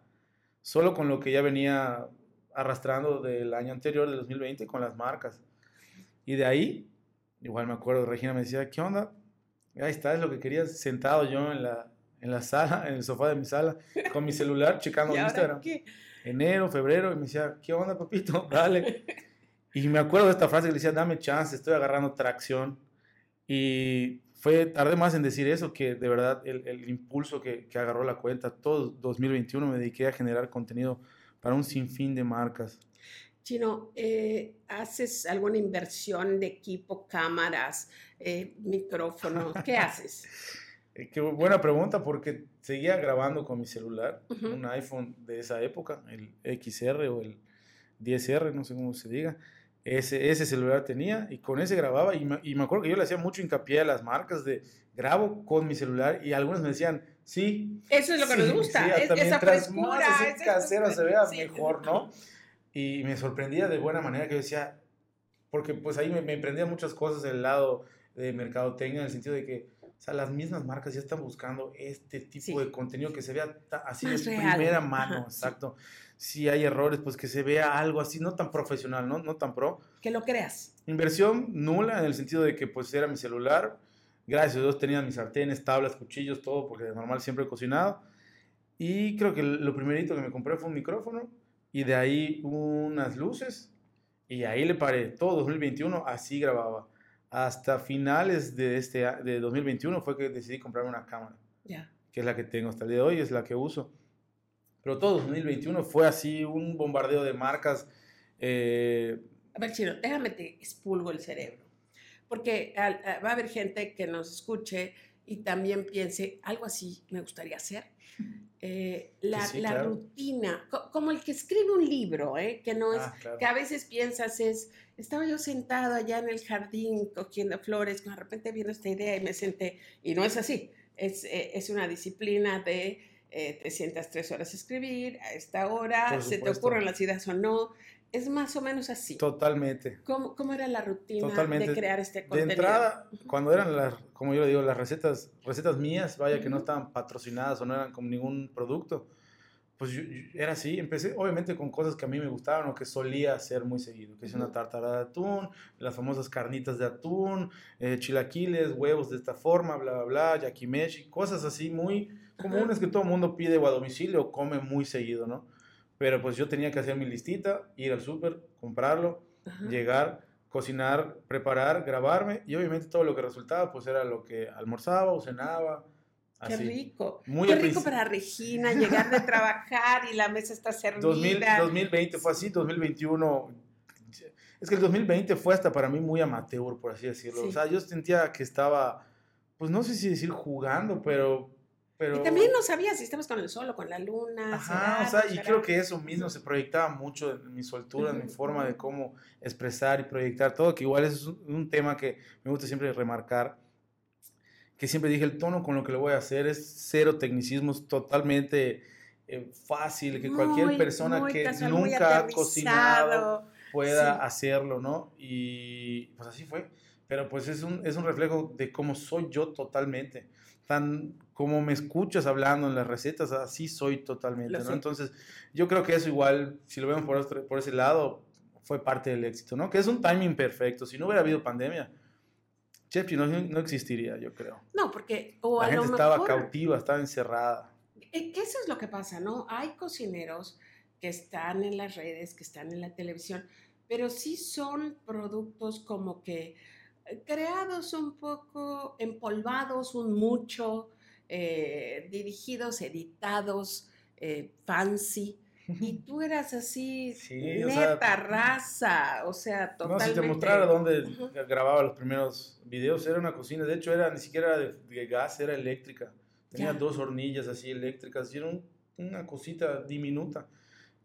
[0.64, 2.06] solo con lo que ya venía
[2.54, 5.42] arrastrando del año anterior, del 2020, con las marcas.
[6.24, 6.90] Y de ahí,
[7.42, 9.12] igual me acuerdo, Regina me decía, ¿qué onda?
[9.78, 13.02] Ahí está, es lo que quería, sentado yo en la, en la sala, en el
[13.02, 13.76] sofá de mi sala,
[14.10, 15.60] con mi celular, checando Instagram.
[16.24, 18.48] Enero, febrero, y me decía, ¿qué onda, papito?
[18.50, 19.04] Dale.
[19.74, 22.78] Y me acuerdo de esta frase que le decía, dame chance, estoy agarrando tracción.
[23.46, 27.78] Y fue, tardé más en decir eso que de verdad el, el impulso que, que,
[27.78, 28.50] agarró la cuenta.
[28.50, 31.00] Todo 2021 me dediqué a generar contenido
[31.40, 32.78] para un sinfín de marcas.
[33.42, 37.88] Chino, eh, ¿haces alguna inversión de equipo, cámaras,
[38.20, 39.54] eh, micrófonos?
[39.64, 40.26] ¿Qué haces?
[40.94, 46.02] Eh, qué buena pregunta porque seguía grabando con mi celular, un iPhone de esa época,
[46.10, 47.38] el XR o el
[47.98, 49.38] 10R, no sé cómo se diga
[49.84, 52.96] ese, ese celular tenía y con ese grababa y me, y me, acuerdo que yo
[52.96, 54.62] le hacía mucho hincapié a las marcas de
[54.94, 57.82] grabo con mi celular y algunas me decían, sí.
[57.90, 60.08] Eso es lo que nos gusta, es, esa frescura.
[60.08, 62.10] Más casero se vea mejor, ¿no?
[62.76, 64.80] Y me sorprendía de buena manera que yo decía,
[65.50, 67.84] porque pues ahí me, me muchas cosas del lado
[68.16, 69.68] de mercadotecnia en el sentido de que
[70.04, 73.56] o sea, las mismas marcas ya están buscando este tipo de contenido que se vea
[73.86, 75.76] así de primera mano, exacto
[76.16, 79.18] si hay errores, pues que se vea algo así, no tan profesional, ¿no?
[79.18, 79.80] No tan pro.
[80.00, 80.74] Que lo creas.
[80.86, 83.78] Inversión nula en el sentido de que pues era mi celular,
[84.26, 88.02] gracias a Dios tenía mis sartenes, tablas, cuchillos, todo, porque de normal siempre he cocinado.
[88.78, 91.30] Y creo que lo primerito que me compré fue un micrófono
[91.72, 93.72] y de ahí unas luces
[94.28, 96.88] Y ahí le paré, todo 2021 así grababa.
[97.30, 101.36] Hasta finales de, este, de 2021 fue que decidí comprarme una cámara,
[102.12, 103.92] que es la que tengo hasta el día de hoy, es la que uso.
[104.82, 107.88] Pero todo 2021 fue así un bombardeo de marcas.
[108.38, 109.18] eh,
[109.54, 111.64] A ver, Chino, déjame te expulgo el cerebro.
[112.28, 114.94] Porque a- va a haber gente que nos escuche
[115.26, 117.84] y también piense, algo así me gustaría hacer.
[118.66, 119.90] Eh, la sí, la claro.
[119.90, 122.62] rutina, co- como el que escribe un libro, ¿eh?
[122.64, 123.36] que no es, ah, claro.
[123.38, 128.16] que a veces piensas es, estaba yo sentado allá en el jardín cogiendo flores, de
[128.16, 131.86] repente vino esta idea y me senté, y no es así, es, eh, es una
[131.86, 136.86] disciplina de eh, te sientas tres horas a escribir, a esta hora, se te ocurren
[136.86, 137.74] las ideas o no,
[138.14, 139.16] es más o menos así.
[139.18, 139.98] Totalmente.
[140.04, 141.68] ¿Cómo, cómo era la rutina Totalmente.
[141.68, 142.52] de crear este De contenido?
[142.52, 146.58] entrada, cuando eran las, como yo le digo, las recetas, recetas mías, vaya que no
[146.58, 149.08] estaban patrocinadas o no eran con ningún producto,
[149.76, 150.78] pues yo- yo- era así.
[150.78, 154.16] Empecé obviamente con cosas que a mí me gustaban o que solía hacer muy seguido,
[154.18, 154.52] que es una Ujú.
[154.52, 155.48] tartara de atún,
[155.78, 157.50] las famosas carnitas de atún,
[157.80, 162.08] eh, chilaquiles, huevos de esta forma, bla, bla, bla, yakimeshi, cosas así muy
[162.40, 165.46] comunes que todo el mundo pide o a domicilio o come muy seguido, ¿no?
[166.04, 169.70] Pero pues yo tenía que hacer mi listita, ir al súper, comprarlo, Ajá.
[169.70, 175.12] llegar, cocinar, preparar, grabarme y obviamente todo lo que resultaba pues era lo que almorzaba
[175.12, 175.86] o cenaba.
[176.46, 176.64] Qué Así.
[176.64, 177.22] rico.
[177.24, 181.08] Muy Qué rico para Regina llegar de trabajar y la mesa está servida.
[181.08, 183.54] 2000 2020 fue así, 2021.
[184.60, 187.40] Es que el 2020 fue hasta para mí muy amateur, por así decirlo.
[187.40, 187.48] Sí.
[187.48, 189.06] O sea, yo sentía que estaba,
[189.56, 191.48] pues no sé si decir jugando, pero...
[191.96, 194.54] pero Y también no sabía si estabas con el sol o con la luna.
[194.54, 198.10] Ajá, será, o sea, y creo que eso mismo se proyectaba mucho en mi soltura,
[198.10, 202.18] en mi forma de cómo expresar y proyectar todo, que igual es un, tema que
[202.42, 203.58] me gusta siempre remarcar,
[204.76, 207.86] que siempre dije, el tono con lo que lo voy a hacer es cero tecnicismos,
[207.86, 208.82] totalmente
[209.28, 214.20] eh, fácil, que cualquier Muy, persona muy que casual, nunca ha cocinado pueda Sí.
[214.22, 215.12] hacerlo, ¿no?
[215.18, 216.70] Y pues así fue.
[217.08, 220.28] Pero pues es un, es un reflejo de cómo soy yo totalmente.
[220.66, 224.72] Tan como me escuchas hablando en las recetas, así soy totalmente, ¿no?
[224.72, 225.12] Entonces,
[225.52, 228.22] yo creo que eso igual, si lo vemos por, otro- por ese lado,
[228.62, 229.68] fue parte del éxito, ¿no?
[229.68, 230.86] Que es un timing perfecto.
[230.86, 231.90] Si no hubiera habido pandemia,
[232.88, 234.60] Chef no, no existiría, yo creo.
[234.72, 237.72] No, porque o La a lo gente estaba mejor cautiva, estaba encerrada.
[238.12, 239.46] Eh, que eso es lo que pasa, ¿no?
[239.50, 240.58] Hay cocineros
[241.00, 243.44] que están en las redes, que están en la televisión,
[243.88, 246.54] pero sí son productos como que
[247.24, 250.90] creados un poco, empolvados un mucho,
[251.28, 255.38] eh, dirigidos, editados, eh, fancy.
[255.80, 260.14] Y tú eras así, Sí, o sea, neta, raza, o sea, No, totalmente.
[260.14, 261.30] si te mostrara dónde Ujú.
[261.48, 265.40] grababa los primeros videos, era una cocina, de hecho era ni siquiera de, de gas,
[265.40, 266.12] era eléctrica.
[266.50, 266.78] Tenía Ya.
[266.78, 268.64] dos hornillas así eléctricas y era un-
[268.96, 270.46] una cosita diminuta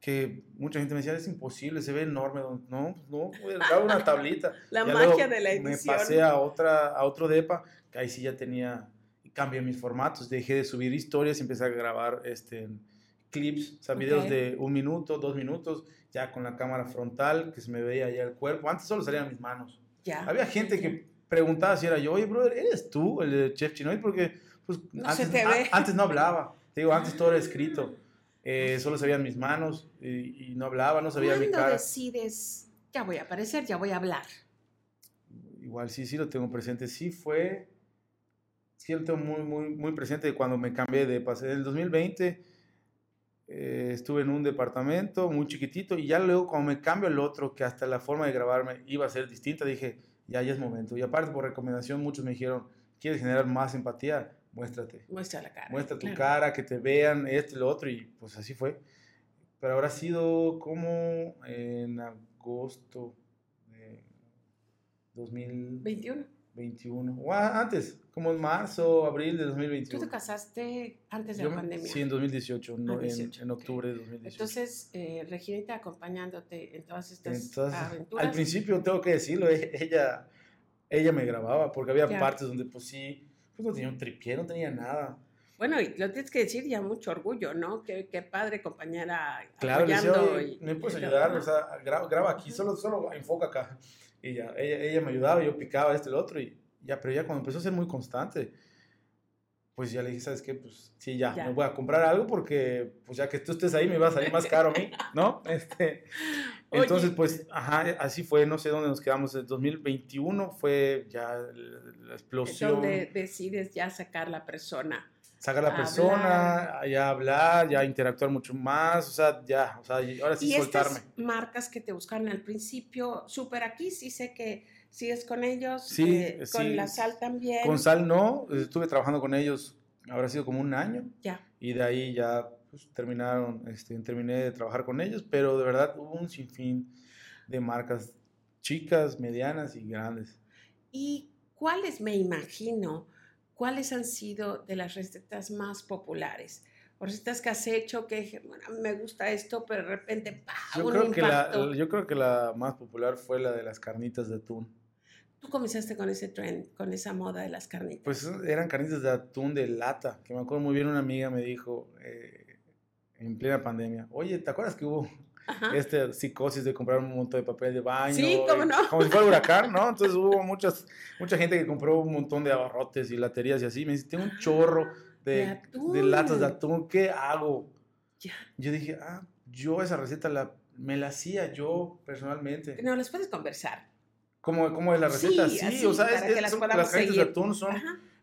[0.01, 2.41] que mucha gente me decía, es imposible, se ve enorme.
[2.69, 4.53] No, pues no, pues, grababa una tablita.
[4.69, 5.95] La Ya magia de la Me edición.
[5.95, 8.88] pasé a, otra, a otro depa, que ahí sí ya tenía,
[9.33, 12.69] cambié mis formatos, dejé de subir historias y empecé a grabar este,
[13.31, 14.29] clips, o sea, videos Ok.
[14.29, 18.23] de un minuto, dos minutos, ya con la cámara frontal, que se me veía ya
[18.23, 18.69] el cuerpo.
[18.69, 19.79] Antes solo salían mis manos.
[20.05, 20.23] Ya.
[20.23, 23.97] Había gente que preguntaba si era yo, oye, brother, ¿eres tú el Chef Chinoy?
[23.97, 26.55] Porque pues, No antes, a- antes no hablaba.
[26.73, 27.95] Te digo, antes todo era escrito.
[28.51, 31.73] Eh, solo sabían mis manos y, y no hablaba, no sabía mi ¿Cuándo cara.
[31.73, 34.23] decides, ya voy a aparecer, ya voy a hablar?
[35.62, 36.88] Igual sí, sí lo tengo presente.
[36.88, 37.69] Sí fue,
[38.75, 41.51] sí lo tengo muy, muy, muy presente cuando me cambié de pasé.
[41.51, 42.43] En el 2020
[43.49, 47.53] eh, estuve en un departamento muy chiquitito y ya luego cuando me cambio al otro,
[47.53, 50.97] que hasta la forma de grabarme iba a ser distinta, dije, ya, ya es momento.
[50.97, 52.67] Y aparte por recomendación muchos me dijeron,
[52.99, 54.38] ¿quieres generar más empatía?
[54.51, 55.05] Muéstrate.
[55.09, 55.69] Muestra la cara.
[55.69, 56.17] Muestra tu claro.
[56.17, 58.81] cara, que te vean esto y lo otro y pues así fue.
[59.59, 63.15] Pero habrá sido como en agosto
[63.67, 64.03] de
[65.13, 65.79] 2000.
[65.81, 66.25] 21.
[66.55, 67.21] 21.
[67.21, 70.03] O antes, como en marzo, abril de Tú 2021.
[70.05, 71.85] te casaste antes de Yo la pandemia.
[71.88, 73.59] Sí, en 2018, no, en- 18, en, ok.
[73.59, 74.33] octubre de 2018.
[74.33, 78.25] Entonces, eh, Reginita acompañándote en todas estas Entonces, aventuras.
[78.25, 79.47] al principio tengo que decirlo,
[79.88, 80.27] ella,
[80.89, 83.29] ella me grababa, porque había partes donde pues sí,
[83.63, 85.17] pues no tenía un tripié, no tenía nada.
[85.57, 87.83] Bueno, y lo tienes que decir ya mucho orgullo, ¿no?
[87.83, 90.35] Qué, qué padre compañera Claro, le decía, apoyando.
[90.37, 91.31] "Oye, y- ¿me puedes y- ayudar?
[91.35, 93.77] O sea, graba, graba aquí, solo, solo enfoca acá.
[94.21, 97.13] Y ya, ella, ella me ayudaba, yo picaba esto y lo otro, y ya, pero
[97.13, 98.53] ya cuando empezó a ser muy constante,
[99.75, 100.53] pues ya le dije, ¿sabes qué?
[100.55, 101.45] Pues sí, ya, Ya.
[101.45, 104.12] me voy a comprar algo porque, pues ya que tú estés ahí, me va a
[104.12, 105.41] salir más caro a mí, ¿no?
[105.49, 106.03] Este,
[106.72, 106.84] Oye.
[106.84, 112.13] entonces, pues, ajá, así fue, no sé dónde nos quedamos, en 2021 fue ya la,
[112.13, 112.74] explosión.
[112.74, 115.10] donde decides ya sacar la persona
[115.40, 120.36] sacar la persona, ya hablar, ya interactuar mucho más, o sea, ya, o sea, ahora
[120.36, 121.00] sí ¿Y soltarme.
[121.00, 125.88] Estas marcas que te buscaron al principio, súper aquí, sí sé que sigues con ellos,
[125.88, 127.65] sí, eh, con la sal también.
[127.65, 129.78] Con sal no, estuve trabajando con ellos,
[130.10, 131.06] habrá sido como un año.
[131.22, 131.42] Ya.
[131.62, 135.96] Y de ahí ya pues, terminaron, este, terminé de trabajar con ellos, pero de verdad
[135.98, 136.94] hubo un sinfín
[137.48, 138.13] de marcas
[138.62, 140.40] chicas, medianas y grandes.
[140.92, 143.08] ¿Y cuáles, me imagino,
[143.54, 146.63] cuáles han sido de las recetas más populares?
[147.00, 150.54] O recetas que has hecho que bueno, me gusta esto, pero de repente ¡pah!
[150.78, 153.80] Yo, un creo que la, yo creo que la más popular fue la de las
[153.80, 154.67] carnitas de atún.
[155.40, 158.04] Tú comenzaste con ese trend, con esa moda de las carnitas.
[158.04, 161.42] Pues eran carnitas de atún de lata, que me acuerdo muy bien, una amiga me
[161.42, 162.38] dijo eh,
[163.20, 165.10] en plena pandemia, oye, ¿te acuerdas que hubo
[165.46, 165.76] Ajá.
[165.76, 168.15] esta psicosis de comprar un montón de papel de baño?
[168.15, 168.76] Sí, cómo no.
[168.90, 169.90] Como si fuera huracán, ¿no?
[169.90, 170.86] Entonces hubo muchas,
[171.20, 173.86] mucha gente que compró un montón de abarrotes y laterías y así.
[173.86, 174.88] Me dice, tengo un chorro
[175.26, 177.67] De de, de latas de atún, ¿qué hago?
[178.58, 182.82] Yo dije, ah, yo esa receta la, me la hacía yo personalmente.
[182.84, 183.88] No, les puedes conversar.
[184.42, 185.50] ¿Cómo, cómo es la Sí, receta?
[185.50, 187.76] Sí, así, o sea, es, que es- las son- las de atún son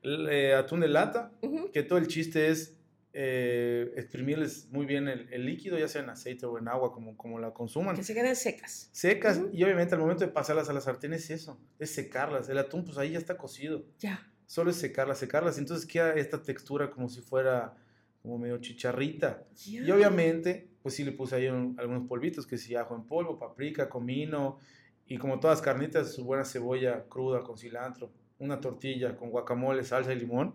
[0.03, 1.71] eh, atún de lata, ujú.
[1.73, 2.76] que todo el chiste es
[3.19, 7.17] eh, exprimirles muy bien el, el líquido, ya sea en aceite o en agua, como,
[7.17, 7.97] como la consuman.
[7.97, 8.91] Que se queden secas.
[8.93, 12.51] Secas, y obviamente al momento de pasarlas a la sartén es eso, es secarlas.
[12.51, 13.87] El atún, pues ahí ya está cocido.
[14.01, 14.21] Ya.
[14.45, 15.57] Solo es secarlas, secarlas.
[15.57, 17.75] Entonces queda esta textura como si fuera
[18.21, 19.45] como medio chicharrita.
[19.65, 23.39] Y obviamente, pues sí le puse ahí un- algunos polvitos, que sí, ajo en polvo,
[23.39, 24.59] paprika, comino,
[25.07, 30.13] y como todas carnitas, su buena cebolla cruda con cilantro, una tortilla con guacamole, salsa
[30.13, 30.55] y limón.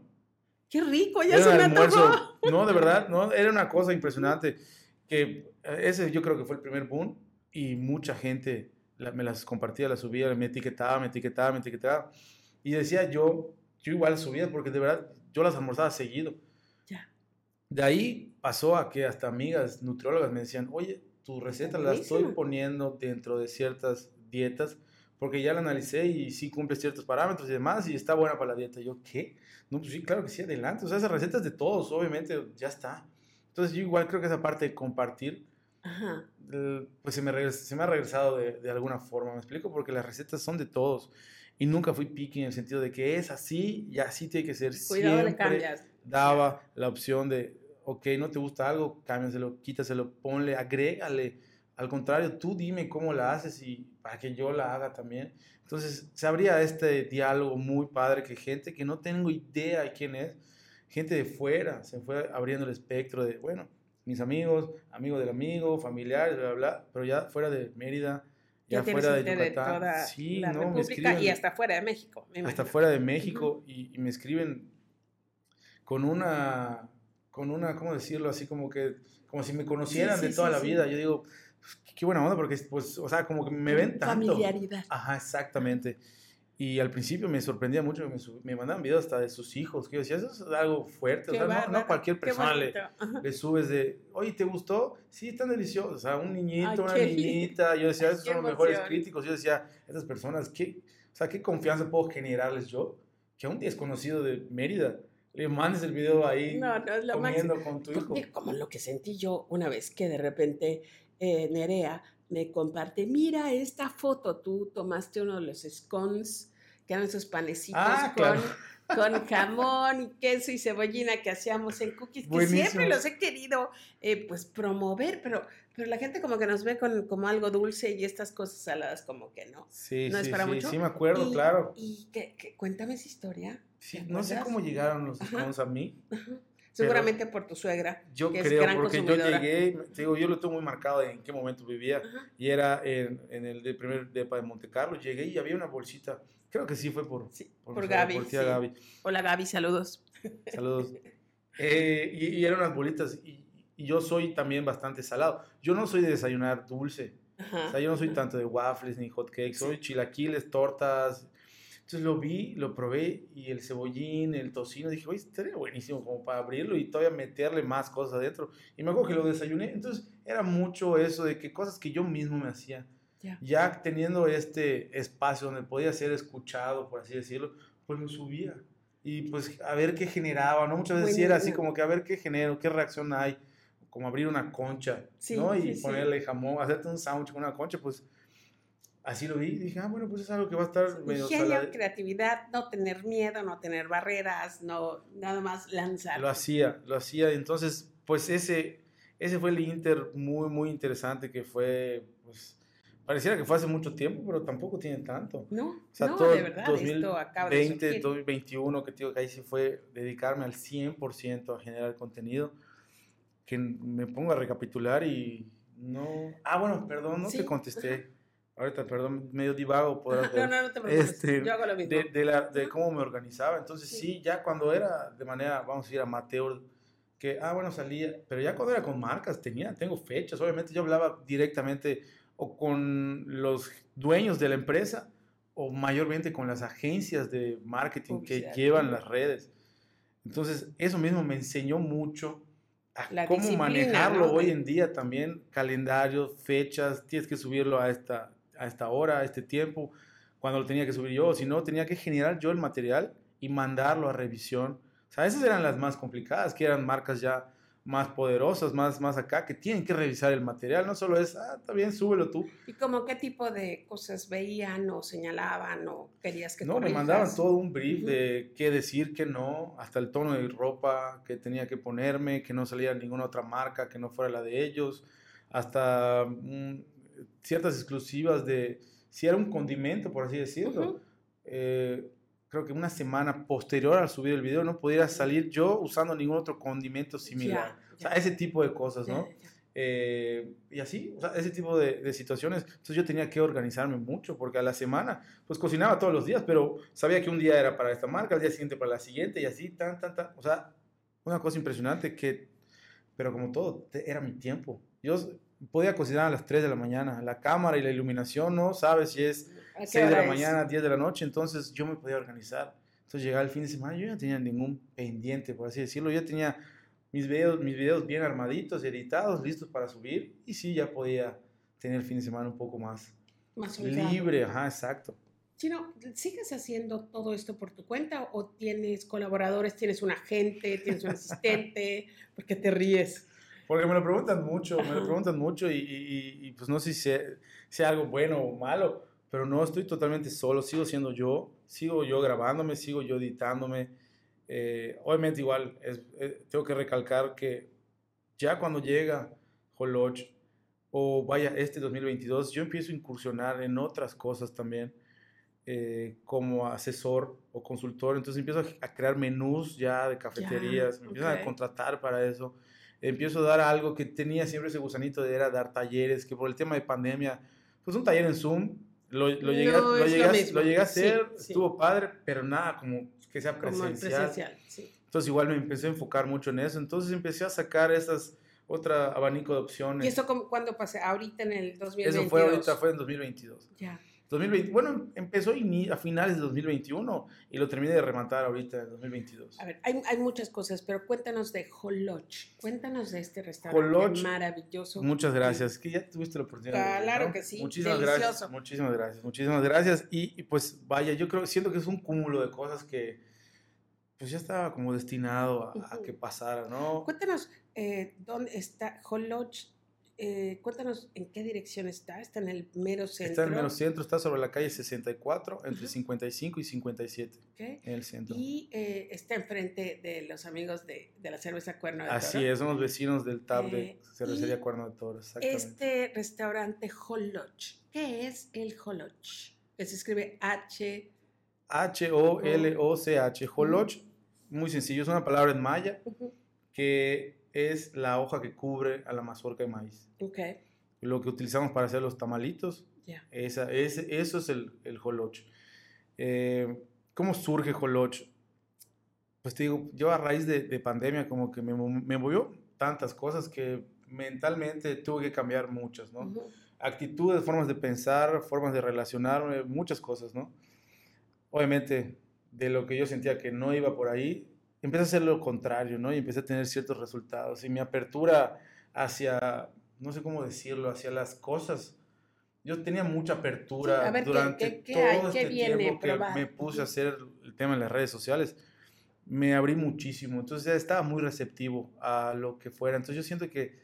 [0.72, 3.91] Qué rico, ya Era se un me almuerzo, no, de verdad, no, era una cosa
[3.91, 4.57] impresionante,
[5.05, 7.17] que eh, ese yo creo que fue el primer boom,
[7.51, 12.09] y mucha gente la- me las compartía, las subía, me etiquetaba, me etiquetaba, me etiquetaba,
[12.63, 16.36] y decía yo, yo igual subía, porque de verdad, yo las almorzaba seguido.
[16.88, 17.09] Ya.
[17.69, 22.24] De ahí pasó a que hasta amigas nutriólogas me decían, oye, tu receta la estoy
[22.34, 24.78] poniendo dentro de ciertas dietas
[25.19, 28.51] porque ya la analicé y sí cumple ciertos parámetros y demás y está buena para
[28.53, 28.82] la dieta.
[28.82, 29.38] Y yo, ¿qué?
[29.72, 30.86] No, pues sí, claro que sí, adelante.
[30.86, 33.03] O sea, esas recetas de todos, obviamente, ya está.
[33.47, 35.47] Entonces yo igual creo que esa parte de compartir,
[35.82, 36.26] Ajá.
[37.01, 39.72] pues se me, regres- se me ha regresado de, de alguna forma, ¿me explico?
[39.72, 41.09] Porque las recetas son de todos.
[41.57, 44.53] Y nunca fui picky en el sentido de que es así y así tiene que
[44.53, 44.74] ser.
[44.88, 45.86] Cuidado, le Siempre cambias.
[46.03, 51.39] daba la opción de, ok, no te gusta algo, cámbiaselo, quítaselo, ponle, agrégale.
[51.82, 55.34] Al contrario, tú dime cómo la haces y para que yo la haga también.
[55.63, 60.13] Entonces, se abría este diálogo muy padre que gente que no tengo idea de quién
[60.13, 60.38] es,
[60.89, 63.67] gente de fuera, se fue abriendo el espectro de, bueno,
[64.05, 68.25] mis amigos, amigos del amigo, familiares, bla, bla, bla, pero ya fuera de Mérida,
[68.69, 71.73] ya, fuera de gente de Yucatán, toda sí, la no, me escriben y hasta fuera
[71.73, 72.27] de México.
[72.32, 74.69] me hasta fuera de México y, y me escriben
[75.84, 76.91] con una,
[77.32, 78.29] con una, ¿cómo decirlo?
[78.29, 80.67] Así como que, como si me conocieran sí, de toda sí, la sí.
[80.67, 80.86] vida.
[80.86, 81.23] Yo digo,
[81.62, 84.07] pues, qué- buena onda, porque, pues, o sea, como que me ven tanto.
[84.28, 84.84] Familiaridad.
[84.89, 85.97] Ajá, exactamente.
[86.57, 89.95] Y al principio me sorprendía mucho, me, me mandaban videos hasta de sus hijos, que
[89.95, 92.72] yo decía, eso es algo fuerte, o Qué sea, no, no cualquier persona le,
[93.24, 94.93] le subes de, oye, ¿te gustó?
[95.09, 95.93] Sí, están deliciosos.
[95.93, 97.76] O sea, un niñito, Ay, una niñita.
[97.78, 98.88] Yo decía, esos son los mejores emoción.
[98.95, 99.26] críticos.
[99.26, 100.78] Yo decía, estas personas, ¿qué,
[101.12, 102.99] o sea, ¿qué confianza puedo generarles yo?
[103.39, 104.99] Que a un desconocido de Mérida
[105.34, 107.64] le mandes el video ahí No, no comiendo máximo.
[107.64, 108.14] con tu hijo.
[108.32, 110.84] Como lo que sentí yo una vez que de repente
[111.22, 116.51] eh, Nerea me comparte, mira esta foto, tú tomaste uno de los scones,
[116.88, 118.41] que eran esos panecitos Ah, con, claro.
[118.88, 122.61] con jamón y queso y cebollina que hacíamos en cookies, que Buenísimo.
[122.61, 123.69] siempre los he querido
[124.01, 125.45] eh, pues promover, pero,
[125.76, 129.01] pero la gente como que nos ve con, como algo dulce y estas cosas saladas
[129.03, 129.67] como que no.
[129.69, 130.69] Sí, ¿No es sí, para sí, mucho?
[130.69, 131.74] sí me acuerdo, Y- claro.
[131.76, 133.61] Y que, que- cuéntame esa historia.
[133.78, 136.01] Sí, ¿te no sé cómo llegaron los scones a mí.
[136.11, 136.32] Ajá.
[136.72, 138.03] Seguramente por tu suegra.
[138.13, 141.01] Yo que es creo, gran porque yo llegué, te digo, yo lo tengo muy marcado
[141.03, 141.97] en qué momento vivía.
[141.97, 142.32] Ajá.
[142.38, 144.97] Y era en, en el de primer depa de Monte Carlo.
[144.99, 146.22] Llegué y había una bolsita.
[146.49, 148.15] Creo que sí fue por, Sí, por, Gaby.
[148.15, 148.45] por tía sí.
[148.45, 148.74] Gaby.
[149.03, 150.03] Hola Gaby, saludos.
[150.51, 150.93] Saludos.
[151.57, 153.19] Eh, y, y eran unas bolitas.
[153.24, 153.45] Y,
[153.76, 155.43] y yo soy también bastante salado.
[155.61, 157.13] Yo no soy de desayunar dulce.
[157.38, 157.67] Ajá.
[157.67, 159.55] O sea, yo no soy tanto de waffles ni hot cakes.
[159.55, 161.28] Soy chilaquiles, tortas.
[161.82, 166.23] Entonces lo vi, lo probé y el cebollín, el tocino, dije, oye, estaría buenísimo como
[166.23, 168.49] para abrirlo y todavía meterle más cosas adentro.
[168.77, 169.71] Y me acuerdo que lo desayuné.
[169.73, 172.88] Entonces era mucho eso de que cosas que yo mismo me hacía.
[173.21, 173.38] Ya.
[173.41, 177.53] Ya teniendo este espacio donde podía ser escuchado, por así decirlo,
[177.86, 178.55] pues lo subía.
[179.03, 180.77] Y pues a ver qué generaba, ¿no?
[180.77, 183.38] Muchas veces sí era así como que a ver qué genero, qué reacción hay,
[183.89, 185.53] como abrir una concha, Sí, ¿no?
[185.55, 185.82] Y sí, sí.
[185.82, 188.07] ponerle jamón, hacerte un sándwich con una concha, pues
[189.04, 191.26] así lo vi y dije, ah, bueno, pues es algo que va a estar medio
[191.26, 196.20] Ingenio, creatividad, no tener miedo, no tener barreras, no, nada más lanzar.
[196.20, 197.32] Lo hacía, lo hacía.
[197.32, 198.82] Entonces, pues ese,
[199.20, 202.60] ese fue el Inter muy, muy interesante que fue, pues,
[203.06, 205.47] pareciera que fue hace mucho tiempo, pero tampoco tiene tanto.
[205.49, 209.84] No, o sea, no, todo de verdad, 2020, 2021, que digo que ahí sí fue
[209.93, 212.54] dedicarme al 100% a generar contenido,
[213.45, 216.08] que me pongo a recapitular y no...
[216.43, 218.20] Ah, bueno, perdón, no te contesté.
[218.62, 220.03] Ahorita, perdón, medio divago.
[220.03, 221.09] Podrás ver, no, no, no te preocupes.
[221.12, 221.89] Este, Yo hago lo mismo.
[221.89, 223.57] De, de, la, de, cómo me organizaba.
[223.57, 224.22] Entonces, sí.
[224.22, 226.62] ya cuando era de manera, vamos a decir, amateur,
[227.18, 230.39] que, ah, bueno, salía, pero ya cuando era con marcas, tenía, tengo fechas.
[230.41, 232.03] Obviamente, yo hablaba directamente
[232.36, 235.09] o con los dueños de la empresa
[235.55, 239.51] o mayormente con las agencias de marketing que llevan las redes.
[240.24, 242.43] Entonces, eso mismo me enseñó mucho
[242.93, 248.32] a cómo manejarlo hoy en día también, calendarios, fechas, tienes que subirlo a esta,
[248.62, 249.91] a esta hora, a este tiempo,
[250.39, 253.49] cuando lo tenía que subir yo, si no, tenía que generar yo el material y
[253.49, 254.80] mandarlo a revisión.
[255.09, 257.51] O sea, esas eran las más complicadas, que eran marcas ya
[257.84, 261.55] más poderosas, más, más acá, que tienen que revisar el material, no solo es, ah,
[261.59, 262.47] está bien, súbelo tú.
[262.68, 267.36] ¿Y como qué tipo de cosas veían o señalaban o querías que No, me mandaban
[267.36, 271.68] todo un brief de qué decir, qué no, hasta el tono de ropa que tenía
[271.68, 275.03] que ponerme, que no saliera ninguna otra marca que no fuera la de ellos,
[275.49, 276.76] hasta mm,
[277.43, 281.01] ciertas exclusivas de, si era un condimento, por así decirlo,
[281.45, 282.11] eh,
[282.47, 286.38] creo que una semana posterior al subir el video no pudiera salir yo usando ningún
[286.38, 287.76] otro condimento similar.
[287.95, 289.28] O sea, ese tipo de cosas, ¿no?
[289.74, 292.63] Eh, y así, o sea, ese tipo de, de, situaciones.
[292.63, 296.43] Entonces yo tenía que organizarme mucho porque a la semana, pues cocinaba todos los días,
[296.45, 299.41] pero sabía que un día era para esta marca, al día siguiente para la siguiente
[299.41, 300.32] y así, tan, tan, tan.
[300.36, 300.74] O sea,
[301.24, 302.49] una cosa impresionante que,
[303.15, 304.82] pero como todo, era mi tiempo.
[305.01, 305.15] Yo
[305.70, 307.22] podía cocinar a las 3 de la mañana.
[307.22, 310.89] La cámara y la iluminación no sabes si es 6 de la mañana, 10 de
[310.89, 312.76] la noche, entonces yo me podía organizar.
[313.03, 316.12] Entonces llegaba el fin de semana, yo no tenía ningún pendiente, por así decirlo.
[316.12, 316.57] Yo tenía
[317.12, 320.41] mis videos, mis videos bien armaditos, editados, listos para subir.
[320.45, 321.38] Y sí, ya podía
[321.80, 323.14] tener el fin de semana un poco más,
[323.55, 324.45] más libre.
[324.45, 325.16] Ajá, exacto.
[325.57, 331.03] Chino, ¿sigues haciendo todo esto por tu cuenta o tienes colaboradores, tienes un agente, tienes
[331.03, 332.07] un asistente?
[332.36, 333.28] ¿Por qué te ríes?
[333.72, 335.78] Porque me lo preguntan mucho, me lo preguntan mucho y,
[336.41, 337.09] y, pues no sé si
[337.69, 342.19] sea, algo bueno o malo, pero no estoy totalmente solo, sigo siendo yo, sigo yo
[342.19, 343.88] grabándome, sigo yo editándome.
[344.49, 347.69] Eh, obviamente igual es, eh, tengo que recalcar que
[348.38, 349.34] ya cuando llega
[349.78, 350.19] Holoch
[350.89, 354.93] o vaya este 2022, yo empiezo a incursionar en otras cosas también.
[355.65, 361.38] Eh, como asesor o consultor, entonces empiezo a, crear menús ya de cafeterías, me empiezan
[361.38, 362.53] a contratar para eso
[363.02, 366.49] empiezo a dar algo que tenía siempre ese gusanito de era dar talleres, que por
[366.49, 367.39] el tema de pandemia,
[367.84, 368.78] pues un taller en Zoom,
[369.10, 374.58] lo, lo, llegué, lo, llegué, a hacer, estuvo padre, pero nada como que sea presencial.
[375.06, 378.38] Entonces igual me empecé a enfocar mucho en eso, entonces empecé a sacar esas
[378.68, 380.06] otro abanico de opciones.
[380.06, 380.99] ¿Y eso cuándo pasé?
[380.99, 382.16] Ahorita en el 2022.
[382.16, 383.70] Eso fue ahorita, fue en 2022.
[383.78, 383.99] Ya.
[384.32, 389.59] 2020, bueno, empezó a finales de 2021 y lo terminé de rematar ahorita en 2022.
[389.59, 392.55] A ver, hay, hay muchas cosas, pero cuéntanos de Holoch.
[392.55, 395.03] Cuéntanos de este restaurante maravilloso.
[395.03, 395.77] Muchas gracias.
[395.77, 397.03] Que ya tuviste la oportunidad.
[397.03, 397.61] Claro que sí.
[397.61, 398.49] Muchísimas gracias.
[398.49, 399.23] Muchísimas gracias.
[399.25, 400.07] Muchísimas gracias.
[400.09, 403.19] Y, pues vaya, yo creo, siento que es un cúmulo de cosas que
[404.17, 407.03] pues ya estaba como destinado a, que pasara, ¿no?
[407.03, 409.67] Cuéntanos, eh, ¿dónde está Holoch?
[410.24, 412.22] Eh, cuéntanos en qué dirección está.
[412.22, 413.32] Está en el mero centro.
[413.32, 417.39] Está en el mero centro, está sobre la calle 64, entre 55 y 57.
[417.57, 418.36] En el centro.
[418.38, 422.19] Y eh, está enfrente de los amigos de, de, la cerveza Cuerno de Toro.
[422.19, 425.22] Así es, somos vecinos del TAB de eh, Cervecería Cuerno de Toro.
[425.41, 429.55] Este restaurante Holoch, ¿qué es el Holoch?
[429.76, 431.11] Que se escribe H.
[431.67, 433.49] H-O-L-O-C-H.
[433.55, 433.93] Holoch,
[434.51, 435.99] muy sencillo, es una palabra en maya
[436.74, 440.10] que es la hoja que cubre a la mazorca de maíz.
[440.20, 440.58] Okay.
[441.02, 442.86] Lo que utilizamos para hacer los tamalitos.
[443.32, 445.39] Esa, eso es el, el joloch.
[446.18, 446.82] Eh,
[447.14, 448.18] ¿Cómo surge joloch?
[449.41, 453.14] Pues te digo, yo a raíz de, de pandemia como que me, me, movió tantas
[453.14, 456.32] cosas que mentalmente tuve que cambiar muchas, ¿no?
[456.80, 460.54] Actitudes, formas de pensar, formas de relacionarme, muchas cosas, ¿no?
[461.49, 462.18] Obviamente,
[462.52, 464.51] de lo que yo sentía que no iba por ahí,
[464.82, 466.13] empecé a hacer lo contrario, ¿no?
[466.13, 467.63] Y empecé a tener ciertos resultados.
[467.63, 468.59] Y mi apertura
[468.93, 469.69] hacia,
[469.99, 471.97] no sé cómo decirlo, hacia las cosas.
[472.63, 477.73] Yo tenía mucha apertura durante todo este tiempo que me puse a hacer el tema
[477.73, 478.55] en las redes sociales.
[479.25, 482.97] Me abrí muchísimo, entonces estaba muy receptivo a lo que fuera.
[482.97, 483.79] Entonces yo siento que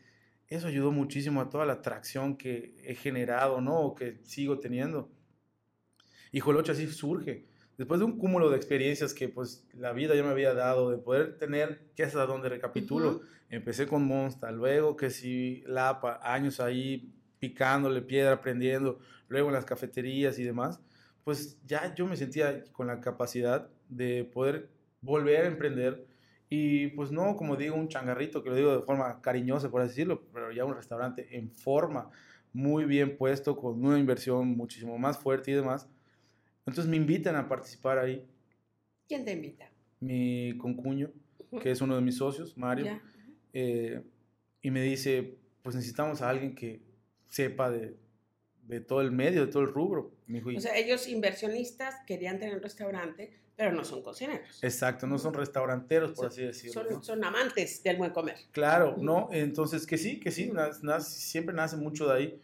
[0.47, 3.79] eso ayudó muchísimo a toda la atracción que he generado, ¿no?
[3.79, 5.09] O que sigo teniendo.
[6.31, 7.45] Y Joloche así surge.
[7.77, 10.97] Después de un cúmulo de experiencias que pues la vida ya me había dado, de
[10.97, 16.59] poder tener, que es a donde recapitulo, empecé con Monsta, luego que si Lapa, años
[16.59, 20.79] ahí picándole piedra, aprendiendo, luego en las cafeterías y demás,
[21.23, 24.69] pues ya yo me sentía con la capacidad de poder
[25.01, 26.07] volver a emprender
[26.49, 29.89] y pues no, como digo, un changarrito, que lo digo de forma cariñosa, por así
[29.89, 32.09] decirlo, pero ya un restaurante en forma,
[32.53, 35.89] muy bien puesto, con una inversión muchísimo más fuerte y demás.
[36.67, 38.27] Entonces me invitan a participar ahí.
[39.07, 39.71] ¿Quién te invita?
[40.01, 41.11] Mi concuño,
[41.61, 42.99] que es uno de mis socios, Mario,
[43.53, 44.03] eh,
[44.61, 46.81] y me dice, pues necesitamos a alguien que
[47.25, 47.97] sepa de,
[48.63, 50.11] de todo el medio, de todo el rubro.
[50.55, 54.61] o sea, ellos inversionistas querían tener un restaurante, pero no son cocineros.
[54.61, 56.73] Exacto, no son restauranteros, por así decirlo.
[56.73, 58.35] Son, son, amantes del buen comer.
[58.51, 59.29] Claro, ¿no?
[59.31, 60.51] Entonces, que sí, que sí,
[60.99, 62.41] siempre nace mucho de ahí.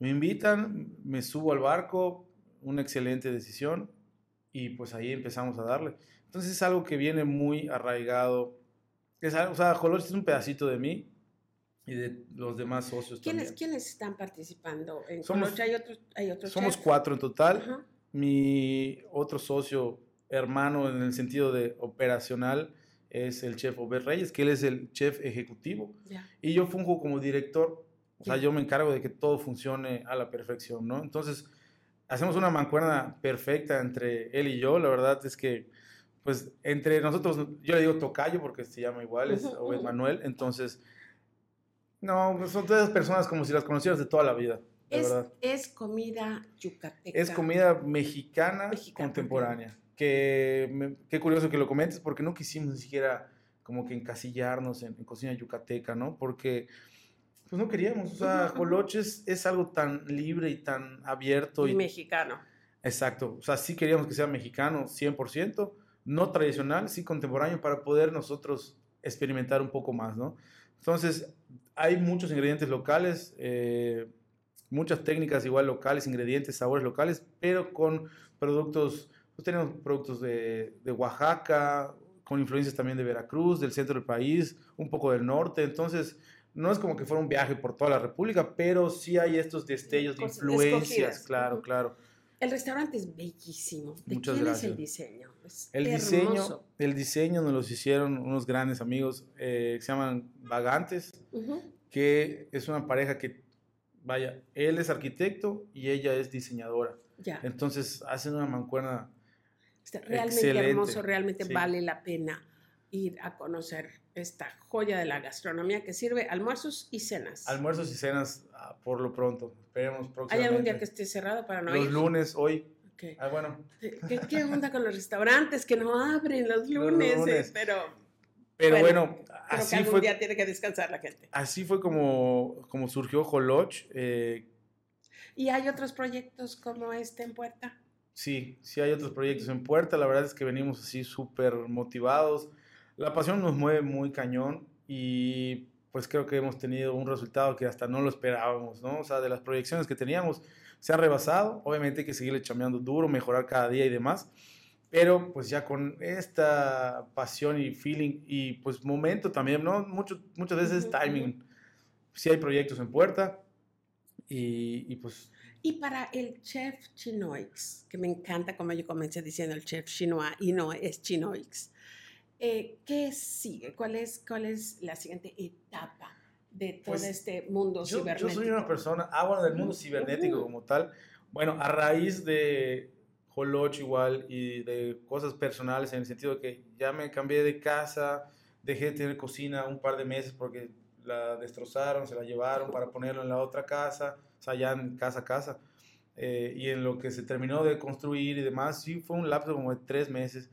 [0.00, 2.29] Me invitan, me subo al barco,
[2.62, 3.90] una excelente decisión
[4.52, 5.96] y pues ahí empezamos a darle.
[6.26, 8.58] Entonces es algo que viene muy arraigado.
[9.20, 11.10] Es o sea, Joloch es un pedacito de mí,
[11.90, 13.58] y de los demás socios ¿Quiénes, también.
[13.58, 17.84] ¿Quiénes están participando en somos, ¿Hay otros, hay otros Somos cuatro en total.
[18.12, 22.74] Mi otro socio, hermano en el sentido de operacional,
[23.08, 25.94] es el chef Obed Reyes, que él es el chef ejecutivo.
[26.40, 27.84] Y yo funjo como director.
[28.18, 31.02] O sea, yo me encargo de que todo funcione a la perfección, ¿no?
[31.02, 31.46] Entonces,
[32.10, 34.78] hacemos una mancuerna perfecta entre él y yo.
[34.78, 35.70] La verdad es que,
[36.24, 40.20] pues, entre nosotros, yo le digo tocayo porque se llama igual, es Obed Manuel.
[40.24, 40.80] Entonces,
[42.00, 44.60] no, son todas personas como si las conocieras de toda la vida.
[44.90, 45.32] es, verdad.
[45.40, 47.18] es comida yucateca.
[47.18, 49.78] Es comida mexicana, contemporánea.
[49.94, 53.30] Que qué curioso que lo comentes porque no quisimos ni siquiera
[53.62, 56.16] como que encasillarnos en, cocina yucateca, ¿no?
[56.16, 56.66] Porque
[57.50, 58.12] pues no queríamos.
[58.12, 61.66] O sea, Joloches es algo tan libre y tan abierto.
[61.66, 62.38] Y, y mexicano.
[62.82, 63.36] Exacto.
[63.38, 65.72] O sea, sí queríamos que sea mexicano 100%,
[66.04, 70.36] no tradicional, sí contemporáneo para poder nosotros experimentar un poco más, ¿no?
[70.78, 71.34] Entonces,
[71.74, 74.08] hay muchos ingredientes locales, eh,
[74.70, 80.92] muchas técnicas igual locales, ingredientes, sabores locales, pero con productos, pues tenemos productos de, de,
[80.92, 81.94] Oaxaca,
[82.24, 86.16] con influencias también de Veracruz, del centro del país, un poco del norte, entonces
[86.54, 89.66] no es como que fuera un viaje por toda la República, pero sí hay estos
[89.66, 91.96] destellos de influencias, claro, claro.
[92.40, 93.96] El restaurante es bellísimo.
[94.06, 94.64] ¿De Muchas quién gracias.
[94.64, 95.30] es el diseño?
[95.72, 101.12] el diseño, el diseño nos los hicieron unos grandes amigos eh, que se llaman Vagantes,
[101.90, 103.42] que es una pareja que,
[104.02, 106.96] vaya, él es arquitecto y ella es diseñadora.
[107.18, 107.40] Ya.
[107.42, 109.10] Entonces hacen una mancuerna
[110.06, 112.42] realmente hermoso, realmente vale la pena
[112.90, 117.48] ir a conocer esta joya de la gastronomía que sirve almuerzos y cenas.
[117.48, 119.54] Almuerzos y cenas ah, por lo pronto.
[119.60, 120.34] Esperemos próximamente.
[120.34, 122.66] ¿Hay algún día que esté cerrado para no Los lunes, hoy.
[123.18, 123.58] Ah, bueno.
[123.80, 127.26] ¿Qué, onda con los restaurantes que no abren los lunes?
[127.26, 127.76] Eh, pero,
[128.56, 130.02] pero bueno, así fue.
[130.02, 131.28] día tiene que descansar la gente.
[131.32, 133.86] Así fue como, como surgió Holoch.
[133.94, 134.46] Eh,
[135.34, 137.80] ¿Y hay otros proyectos como este en puerta?
[138.12, 139.96] Sí, sí hay otros proyectos en puerta.
[139.96, 142.50] La verdad es que venimos así súper motivados
[143.00, 147.64] la pasión nos mueve muy cañón y pues creo que hemos tenido un resultado que
[147.64, 149.00] hasta no lo esperábamos, ¿no?
[149.00, 150.42] O sea, de las proyecciones que teníamos
[150.80, 154.30] se han rebasado, obviamente hay que seguirle chameando duro, mejorar cada día y demás,
[154.90, 159.80] pero pues ya con esta pasión y feeling y pues momento también, ¿no?
[159.86, 161.42] Mucho, muchas veces timing.
[162.12, 163.40] Sí hay proyectos en puerta
[164.28, 165.32] y, y pues...
[165.62, 170.34] Y para el chef Chinoix, que me encanta como yo comencé diciendo el chef chinois
[170.38, 171.70] y no es Chinoix.
[172.42, 173.74] Eh, ¿Qué sigue?
[173.74, 176.16] ¿Cuál es, ¿Cuál es la siguiente etapa
[176.50, 178.28] de todo pues, este mundo cibernético?
[178.28, 180.90] Yo soy una persona, ah, bueno, del mundo cibernético como tal.
[181.32, 182.94] Bueno, a raíz de
[183.34, 187.60] Holoch igual y de cosas personales en el sentido de que ya me cambié de
[187.60, 188.24] casa,
[188.62, 190.70] dejé de tener cocina un par de meses porque
[191.04, 194.96] la destrozaron, se la llevaron para ponerlo en la otra casa, o sea, ya en
[194.96, 195.58] casa a casa.
[196.16, 199.52] Eh, y en lo que se terminó de construir y demás, sí fue un lapso
[199.52, 200.50] como de tres meses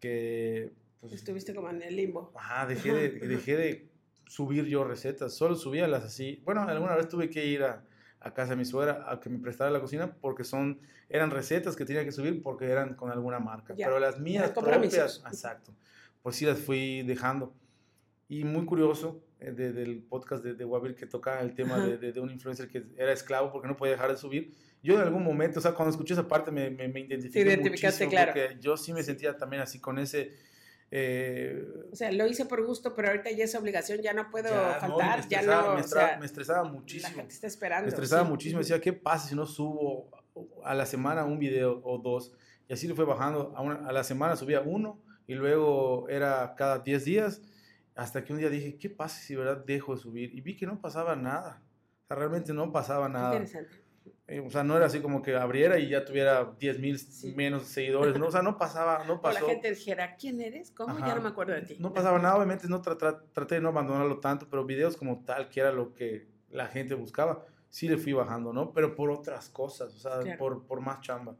[0.00, 2.32] que pues, Estuviste como en el limbo.
[2.36, 3.88] Ajá, dejé de, dejé de
[4.26, 6.42] subir yo recetas, solo subía las así.
[6.44, 7.84] Bueno, alguna vez tuve que ir a,
[8.20, 11.76] a casa de mi suegra a que me prestara la cocina porque son, eran recetas
[11.76, 13.74] que tenía que subir porque eran con alguna marca.
[13.76, 15.72] Pero las mías propias, exacto,
[16.22, 17.54] pues sí las fui dejando.
[18.28, 22.20] Y muy curioso eh, del podcast de, de Wabir que toca el tema de, de,
[22.20, 24.54] un influencer que era esclavo porque no podía dejar de subir.
[24.82, 27.40] Yo en algún momento, o sea, cuando escuché esa parte me, me, me identifiqué.
[27.42, 28.32] Sí, identificaste, claro.
[28.32, 30.36] Porque yo sí me sentía también así con ese
[30.90, 34.48] Eh, o sea, lo hice por gusto, pero ahorita ya es obligación, ya no puedo
[34.80, 35.74] faltar, me ya no.
[35.74, 37.08] Me, estresaba, me estresaba muchísimo.
[37.10, 37.84] La gente está esperando.
[37.84, 38.60] Me estresaba muchísimo.
[38.60, 40.10] Decía, ¿qué pasa si no subo
[40.64, 42.32] a la semana un video o dos?
[42.68, 43.52] Y así lo fue bajando.
[43.56, 47.42] A, a la semana subía uno y luego era cada 10 días.
[47.94, 50.34] Hasta que un día dije, ¿qué pasa si verdad dejo de subir?
[50.34, 51.62] Y vi que no pasaba nada.
[52.04, 53.34] O sea, realmente no pasaba nada.
[53.34, 53.87] Interesante.
[54.26, 57.00] Eh, o sea, no era así como que abriera y ya tuviera 10 mil
[57.34, 58.26] menos seguidores, ¿no?
[58.26, 59.44] O sea, no pasaba, no pasó.
[59.44, 60.70] O la gente dijera, ¿quién eres?
[60.70, 60.98] ¿Cómo?
[60.98, 61.76] Ya no me acuerdo de ti.
[61.78, 65.60] No pasaba nada, obviamente no traté de no abandonarlo tanto, pero videos como tal, que
[65.60, 68.72] era lo que la gente buscaba, sí le fui bajando, ¿no?
[68.72, 71.36] Pero por otras cosas, o sea, por, por más chamba.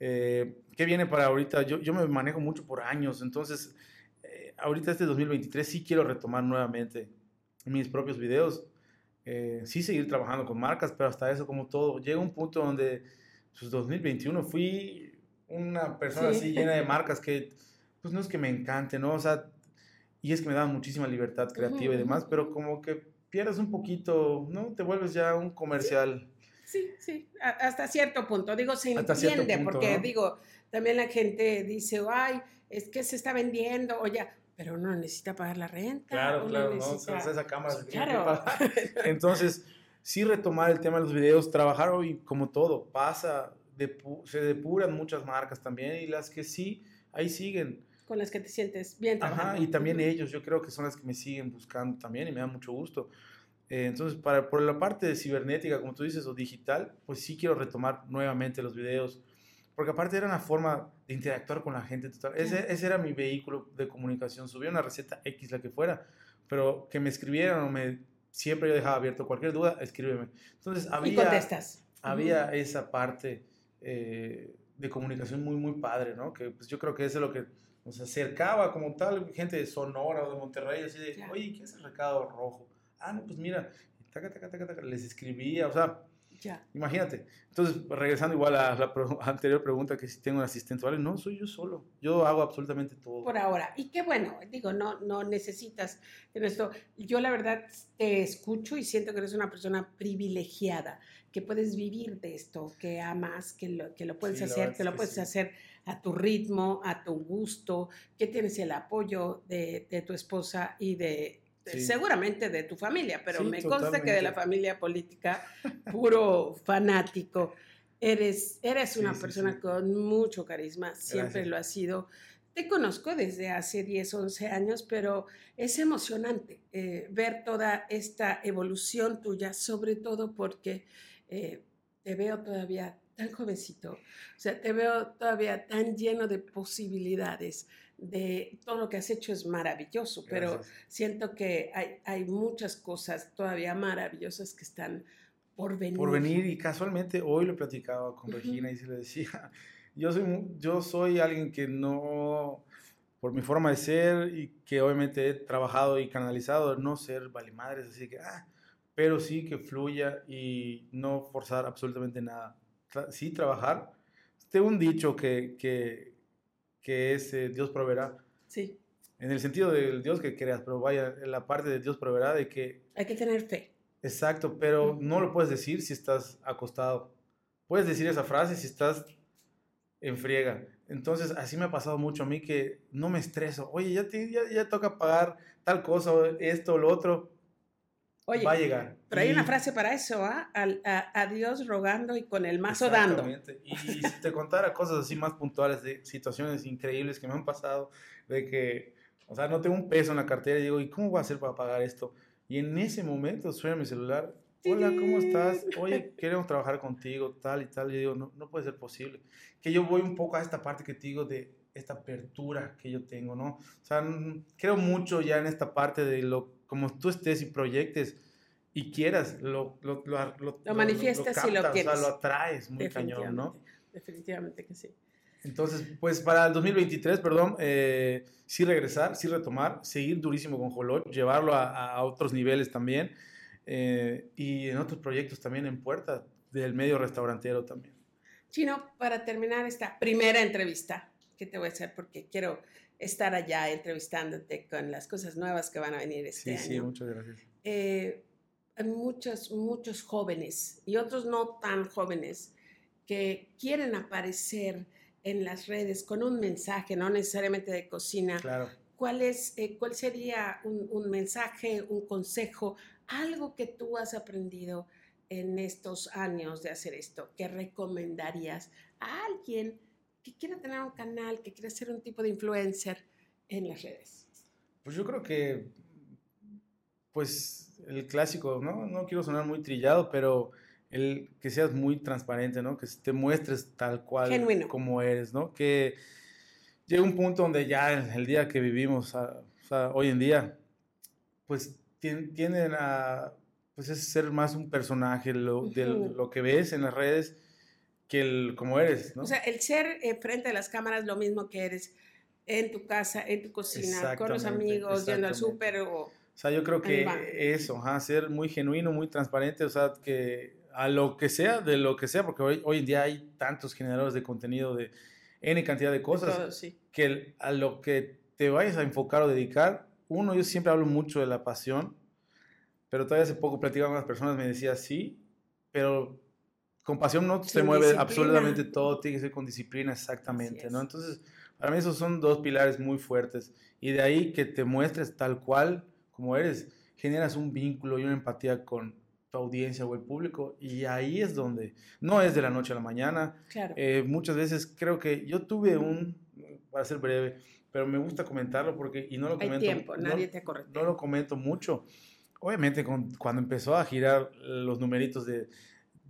[0.00, 1.62] Eh, ¿Qué viene para ahorita?
[1.62, 3.74] Yo, yo me manejo mucho por años, entonces,
[4.22, 7.08] eh, ahorita este 2023 sí quiero retomar nuevamente
[7.64, 8.64] mis propios videos
[9.24, 13.04] eh, sí seguir trabajando con marcas, pero hasta eso como todo, llega un punto donde,
[13.58, 15.12] pues 2021 fui
[15.48, 17.52] una persona así llena de marcas que,
[18.00, 19.14] pues no es que me encante, ¿no?
[19.14, 19.44] O sea,
[20.20, 23.70] y es que me da muchísima libertad creativa y demás, pero como que pierdes un
[23.70, 24.74] poquito, ¿no?
[24.74, 26.28] Te vuelves ya un comercial.
[26.64, 28.54] Sí, sí, hasta cierto punto.
[28.56, 30.38] Digo, se entiende, porque digo,
[30.70, 35.34] también la gente dice, ay, es que se está vendiendo, o ya, pero uno necesita
[35.34, 36.08] pagar la renta.
[36.08, 38.44] Claro, claro, no, esa cámara claro.
[39.04, 39.64] Entonces,
[40.02, 43.54] sí retomar el tema de los videos, trabajar hoy como todo, pasa,
[44.24, 47.84] se depuran muchas marcas también y las que sí, ahí siguen.
[48.06, 50.96] Con las que te sientes bien Ajá, y también ellos, yo creo que son las
[50.96, 53.08] que me siguen buscando también y me da mucho gusto.
[53.70, 57.38] Eh, entonces, para, por la parte de cibernética, como tú dices, o digital, pues sí
[57.38, 59.20] quiero retomar nuevamente los videos
[59.74, 62.32] porque aparte era una forma de interactuar con la gente total.
[62.36, 64.48] Ese, ese, era mi vehículo de comunicación.
[64.48, 66.06] Subía una receta X, la que fuera,
[66.48, 68.00] pero que me escribieran o me...
[68.30, 70.28] Siempre yo dejaba abierto cualquier duda, escríbeme.
[70.54, 71.12] Entonces había...
[71.12, 71.84] Y contestas.
[72.00, 73.44] Había esa parte
[73.80, 76.32] eh, de comunicación muy, muy padre, ¿no?
[76.32, 77.44] Que pues yo creo que eso es lo que
[77.84, 81.74] nos acercaba como tal, gente de Sonora o de Monterrey, así de, oye, ¿qué es
[81.74, 82.68] el recado rojo?
[82.98, 83.70] Ah, no, pues mira,
[84.12, 86.00] taca, taca, taca, taca, les escribía, o sea,
[86.74, 87.26] Imagínate.
[87.48, 90.98] Entonces, regresando igual a la anterior pregunta, que si tengo un asistente, ¿vale?
[90.98, 91.84] No, soy yo solo.
[92.00, 93.24] Yo hago absolutamente todo.
[93.24, 93.74] Por ahora.
[93.76, 96.00] Y qué bueno, digo, no, no necesitas
[96.34, 96.70] en esto.
[96.96, 97.64] Yo la verdad
[97.96, 103.00] te escucho y siento que eres una persona privilegiada, que puedes vivir de esto, que
[103.00, 105.52] amas, que lo, que lo puedes hacer, que lo puedes hacer
[105.84, 110.94] a tu ritmo, a tu gusto, que tienes el apoyo de, de tu esposa y
[110.94, 115.46] de Seguramente de tu familia, pero me consta que de la familia política,
[115.90, 117.54] puro fanático.
[118.00, 122.08] Eres, eres una persona con mucho carisma, siempre lo ha sido.
[122.52, 129.22] Te conozco desde hace 10, 11 años, pero es emocionante eh, ver toda esta evolución
[129.22, 130.84] tuya, sobre todo porque
[131.28, 131.62] eh,
[132.02, 137.68] te veo todavía tan jovencito, o sea, te veo todavía tan lleno de posibilidades,
[138.02, 143.32] de todo lo que has hecho es maravilloso, pero siento que hay, hay, muchas cosas
[143.34, 145.04] todavía maravillosas que están
[145.54, 145.96] por venir.
[145.96, 149.50] Por venir y casualmente hoy lo platicaba con Regina y se le decía,
[149.94, 150.24] yo soy,
[150.58, 152.64] yo soy alguien que no,
[153.20, 157.88] por mi forma de ser y que obviamente he trabajado y canalizado, no ser valimadres,
[157.88, 158.48] así que, ah,
[158.96, 162.56] pero sí que fluya y no forzar absolutamente nada.
[163.10, 163.92] sí trabajar.
[164.50, 166.12] Tengo un dicho que, que
[166.82, 168.18] que es eh, Dios proveerá.
[168.48, 168.78] Sí.
[169.18, 172.34] En el sentido del Dios que creas, pero vaya, en la parte de Dios proveerá
[172.34, 172.82] de que...
[172.94, 173.72] Hay que tener fe.
[174.02, 177.14] Exacto, pero no lo puedes decir si estás acostado.
[177.68, 179.06] Puedes decir esa frase si estás
[180.00, 180.66] en friega.
[180.88, 183.70] Entonces, así me ha pasado mucho a mí que no me estreso.
[183.72, 187.31] Oye, ya, te, ya, ya toca pagar tal cosa, esto, lo otro.
[188.24, 188.96] Oye, va a llegar.
[189.08, 190.50] Pero hay una frase para eso, ¿ah?
[190.54, 193.24] A, Dios rogando y con el mazo dando.
[193.64, 197.90] Y, si te contara cosas así más puntuales de situaciones increíbles que me han pasado,
[198.28, 198.94] de que,
[199.26, 201.22] o sea, no tengo un peso en la cartera y digo, ¿y cómo voy a
[201.22, 202.14] hacer para pagar esto?
[202.48, 205.66] Y en ese momento suena mi celular, hola, ¿cómo estás?
[205.78, 207.90] Oye, queremos trabajar contigo, tal y tal.
[207.90, 209.20] Y yo digo, no, no puede ser posible.
[209.60, 212.90] Que yo voy un poco a esta parte que te digo de esta apertura que
[212.90, 213.58] yo tengo, ¿no?
[213.58, 214.04] O sea,
[214.56, 218.16] creo mucho ya en esta parte de lo como tú estés y proyectes
[218.72, 221.92] y quieras, lo, lo, lo, lo manifiestas y lo quieres.
[221.92, 223.60] O sea, lo atraes muy cañón, ¿no?
[223.92, 224.88] Definitivamente que sí.
[225.44, 231.10] Entonces, pues para el 2023, perdón, eh, sí regresar, sí retomar, seguir durísimo con Jolot,
[231.10, 233.10] llevarlo a, a otros niveles también
[233.66, 237.94] eh, y en otros proyectos también en puerta del medio restaurantero también.
[238.50, 241.11] Chino, para terminar esta primera entrevista
[241.46, 242.60] te voy a hacer porque quiero
[242.98, 246.60] estar allá entrevistándote con las cosas nuevas que van a venir este año.
[246.60, 247.36] Sí, sí, muchas gracias.
[247.64, 248.24] Eh,
[248.76, 252.54] hay muchos, muchos jóvenes y otros no tan jóvenes
[253.06, 254.86] que quieren aparecer
[255.24, 258.38] en las redes con un mensaje, no necesariamente de cocina.
[258.40, 258.68] Claro.
[258.96, 262.76] ¿Cuál, es, eh, ¿Cuál sería un, un, mensaje, un consejo,
[263.08, 264.86] algo que tú has aprendido
[265.28, 268.70] en estos años de hacer esto, que recomendarías
[269.00, 269.80] a alguien
[270.22, 273.04] que quiera tener un canal, que quiera ser un tipo de influencer
[273.48, 274.26] en las redes?
[274.82, 275.70] Pues yo creo que,
[277.12, 278.86] pues el clásico, ¿no?
[278.86, 280.52] No quiero sonar muy trillado, pero
[280.90, 282.76] el que seas muy transparente, ¿no?
[282.76, 285.52] Que te muestres tal cual como eres, ¿no?
[285.52, 285.94] Que
[286.86, 290.58] llega un punto donde ya el, día que vivimos, o sea, hoy en día,
[291.46, 293.32] pues tienden a
[293.74, 297.36] pues es ser más un personaje lo, de lo que ves en las redes
[298.12, 299.22] que el como eres, ¿no?
[299.22, 301.94] O sea, el ser eh, frente a las cámaras lo mismo que eres
[302.44, 306.02] en tu casa, en tu cocina, con los amigos, yendo al súper o...
[306.02, 307.06] O sea, yo creo que
[307.54, 311.78] eso, ajá, ser muy genuino, muy transparente, o sea, que a lo que sea, de
[311.78, 314.90] lo que sea, porque hoy, hoy en día hay tantos generadores de contenido de
[315.40, 320.34] N cantidad de cosas, que a lo que te vayas a enfocar o dedicar, uno,
[320.34, 321.96] yo siempre hablo mucho de la pasión,
[322.90, 325.18] pero todavía hace poco platicaba con unas personas, me decía, sí,
[325.70, 326.21] pero
[326.82, 330.80] con pasión no se mueve absolutamente todo, tiene que ser con disciplina exactamente, ¿no?
[330.80, 331.20] Entonces,
[331.58, 333.52] para mí esos son dos pilares muy fuertes.
[333.80, 338.12] Y de ahí que te muestres tal cual como eres, generas un vínculo y una
[338.12, 338.94] empatía con,
[339.32, 342.76] tu audiencia o el público y ahí es donde no es de la noche a
[342.76, 343.34] la mañana.
[343.48, 343.72] Claro.
[343.78, 346.18] Eh, muchas veces creo que yo tuve un,
[346.70, 347.38] para ser breve,
[347.70, 349.60] pero me gusta comentarlo porque y no lo comento.
[349.60, 351.86] tiempo, nadie te No lo comento mucho.
[352.40, 355.48] Obviamente cuando empezó a girar los numeritos de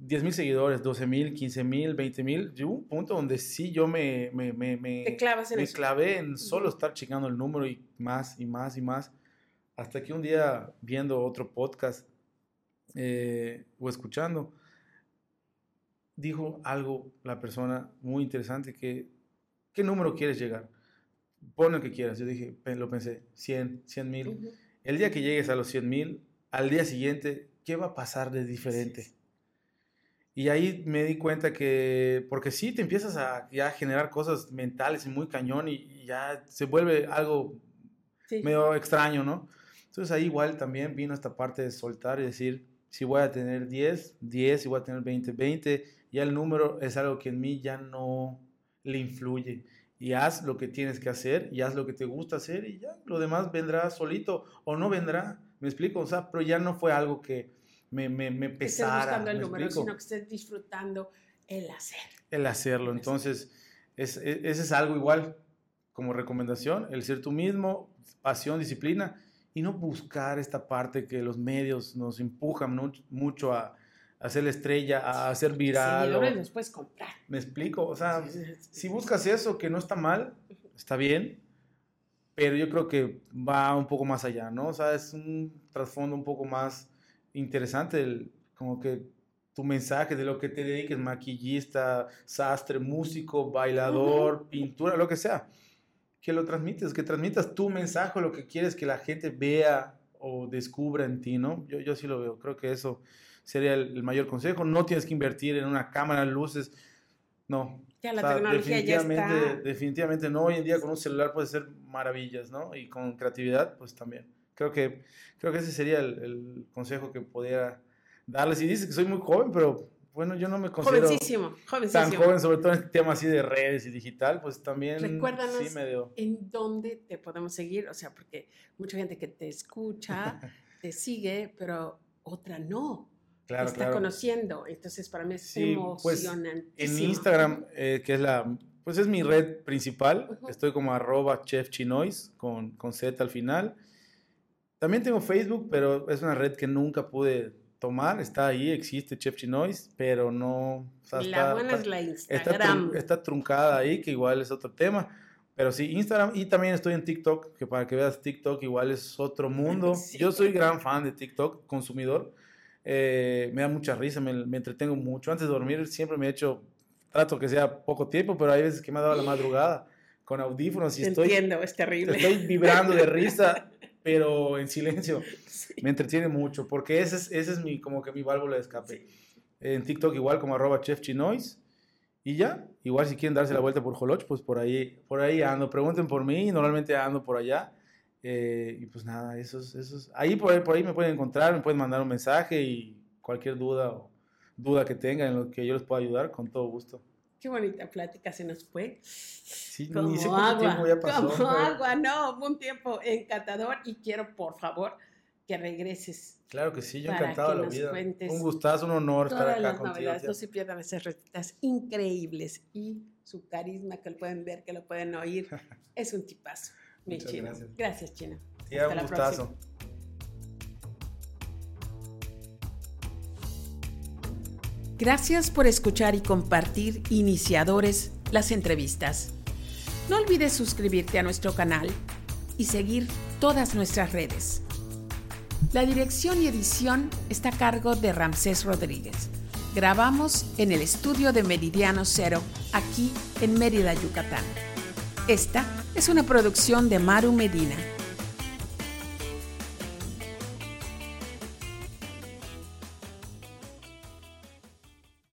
[0.05, 3.87] 10 mil seguidores, 12 mil, 15 mil, 20 mil, llegó un punto donde sí yo
[3.87, 7.67] me, me, me, me, Te clavas en me clavé en solo estar checando el número
[7.67, 9.13] y más y más y más.
[9.77, 12.09] Hasta que un día viendo otro podcast
[12.95, 14.53] eh, o escuchando,
[16.17, 19.09] dijo algo la persona muy interesante que,
[19.73, 20.69] ¿qué número quieres llegar?
[21.55, 22.19] Pon el que quieras.
[22.19, 24.53] Yo dije, lo pensé, 100, 100 mil.
[24.83, 28.33] El día que llegues a los 100 mil, al día siguiente, ¿qué va a pasar
[28.33, 29.22] de diferente?
[30.35, 35.05] Y ahí me di cuenta que, porque sí, te empiezas a ya generar cosas mentales
[35.07, 37.55] y muy cañón y, ya se vuelve algo
[38.43, 39.49] medio extraño, ¿no?
[39.87, 43.68] Entonces ahí igual también vino esta parte de soltar y decir, si voy a tener
[43.68, 47.41] 10, 10, si voy a tener 20, 20, ya el número es algo que en
[47.41, 48.41] mí ya no
[48.83, 49.64] le influye.
[49.99, 52.80] Y haz lo que tienes que hacer y haz lo que te gusta hacer y
[52.80, 56.74] ya, lo demás vendrá solito o no vendrá, me explico, o sea, pero ya no
[56.74, 57.53] fue algo que
[57.93, 59.05] me, me, me pesara.
[59.05, 61.12] buscando el número, sino que estés disfrutando
[61.47, 62.01] el hacer.
[62.30, 63.53] El hacerlo, entonces,
[63.97, 65.36] es, e, ese es algo igual
[65.93, 69.22] como recomendación, el ser tú mismo, pasión, disciplina
[69.55, 72.74] y no buscar esta parte que los medios nos empujan
[73.11, 73.76] mucho a,
[74.18, 76.07] hacer la estrella, a hacer viral.
[76.07, 77.11] Seguidores los puedes comprar.
[77.28, 78.24] Me explico, o sea,
[78.70, 80.34] si buscas eso, que no está mal,
[80.76, 81.43] está bien,
[82.34, 84.68] pero yo creo que va un poco más allá, ¿no?
[84.68, 86.88] O sea, es un trasfondo un poco más
[87.35, 89.03] interesante, el, como que
[89.55, 95.49] tu mensaje de lo que te dediques, maquillista, sastre, músico, bailador, pintura, lo que sea
[96.22, 100.47] que lo transmites, que transmitas tu mensaje, lo que quieres que la gente vea o
[100.47, 101.66] descubra en ti, ¿no?
[101.66, 103.03] Yo, yo sí lo veo, creo que eso
[103.43, 104.64] sería el, mayor consejo.
[104.64, 106.70] No tienes que invertir en una cámara, luces,
[107.49, 107.85] no.
[108.05, 109.57] Ya la tecnología ya está.
[109.64, 112.72] Definitivamente no, hoy en día con un celular puede ser maravillas, ¿no?
[112.74, 114.33] Y con creatividad, pues también.
[114.55, 115.03] Creo que,
[115.39, 117.83] creo que ese sería el, el consejo que pudiera
[118.27, 118.61] darles.
[118.61, 122.11] Y dices que soy muy joven, pero bueno, yo no me considero jovencísimo, jovencísimo.
[122.11, 125.57] tan joven, sobre todo en este tema así de redes y digital, pues también Recuérdanos
[125.57, 125.79] sí
[126.17, 130.39] en dónde te podemos seguir, o sea, porque mucha gente que te escucha,
[130.83, 133.09] te sigue, pero otra no.
[133.47, 138.21] Claro, te está conociendo, entonces para mí es sí, pues, en Instagram, eh, que es
[138.21, 143.77] la, pues es mi red principal, estoy como arroba chefchinois con, con Z al final.
[144.83, 149.37] También tengo Facebook, pero es una red que nunca pude tomar, está ahí, existe Chef
[149.37, 150.93] Chinois, pero no...
[151.12, 152.91] la buena es la Instagram.
[152.93, 155.09] Está, truncada ahí, que igual es otro tema.
[155.55, 159.20] Pero sí, Instagram y también estoy en TikTok, que para que veas TikTok igual es
[159.20, 159.95] otro mundo.
[160.18, 162.35] Yo soy gran fan de TikTok, consumidor.
[162.85, 165.30] Eh, me da mucha risa, me, me, entretengo mucho.
[165.30, 166.61] Antes de dormir siempre me he hecho,
[167.12, 169.87] trato que sea poco tiempo, pero hay veces que me ha dado la madrugada
[170.24, 171.26] con audífonos y estoy...
[171.26, 172.16] Entiendo, es terrible.
[172.16, 173.68] Estoy vibrando de risa
[174.03, 175.23] pero en silencio.
[175.83, 179.07] Me entretiene mucho, porque ese es, ese es mi, como que mi válvula de escape.
[179.61, 181.61] En TikTok igual como arroba chefchinois.
[182.25, 185.43] Y ya, igual si quieren darse la vuelta por Holoch, pues por ahí, por ahí
[185.43, 185.71] ando.
[185.71, 187.73] Pregunten por mí, normalmente ando por allá.
[188.23, 191.61] Eh, y pues nada, esos, esos, ahí por, ahí por ahí me pueden encontrar, me
[191.61, 194.13] pueden mandar un mensaje y cualquier duda o
[194.57, 197.03] duda que tengan en lo que yo les pueda ayudar, con todo gusto.
[197.43, 199.01] Qué bonita plática se nos fue.
[199.03, 201.28] Sí, como ni sé cuánto tiempo ya pasó.
[201.28, 204.97] Como agua, no, un tiempo encantador y quiero, por favor,
[205.45, 206.38] que regreses.
[206.47, 208.30] Claro que sí, yo encantado de la vida.
[208.30, 213.03] Un gustazo, un honor estar acá las novedades, no se pierdan esas recetas increíbles y
[213.24, 215.49] su carisma que lo pueden ver, que lo pueden oír.
[215.97, 216.74] es un tipazo,
[217.07, 217.49] mi chino.
[217.49, 218.38] Gracias, gracias Chino.
[218.68, 219.59] Sí, un gustazo.
[225.03, 229.33] Gracias por escuchar y compartir Iniciadores las entrevistas.
[230.09, 231.91] No olvides suscribirte a nuestro canal
[232.57, 233.09] y seguir
[233.41, 234.63] todas nuestras redes.
[235.73, 239.29] La dirección y edición está a cargo de Ramsés Rodríguez.
[239.75, 242.41] Grabamos en el estudio de Meridiano Cero,
[242.73, 244.45] aquí en Mérida, Yucatán.
[245.27, 247.75] Esta es una producción de Maru Medina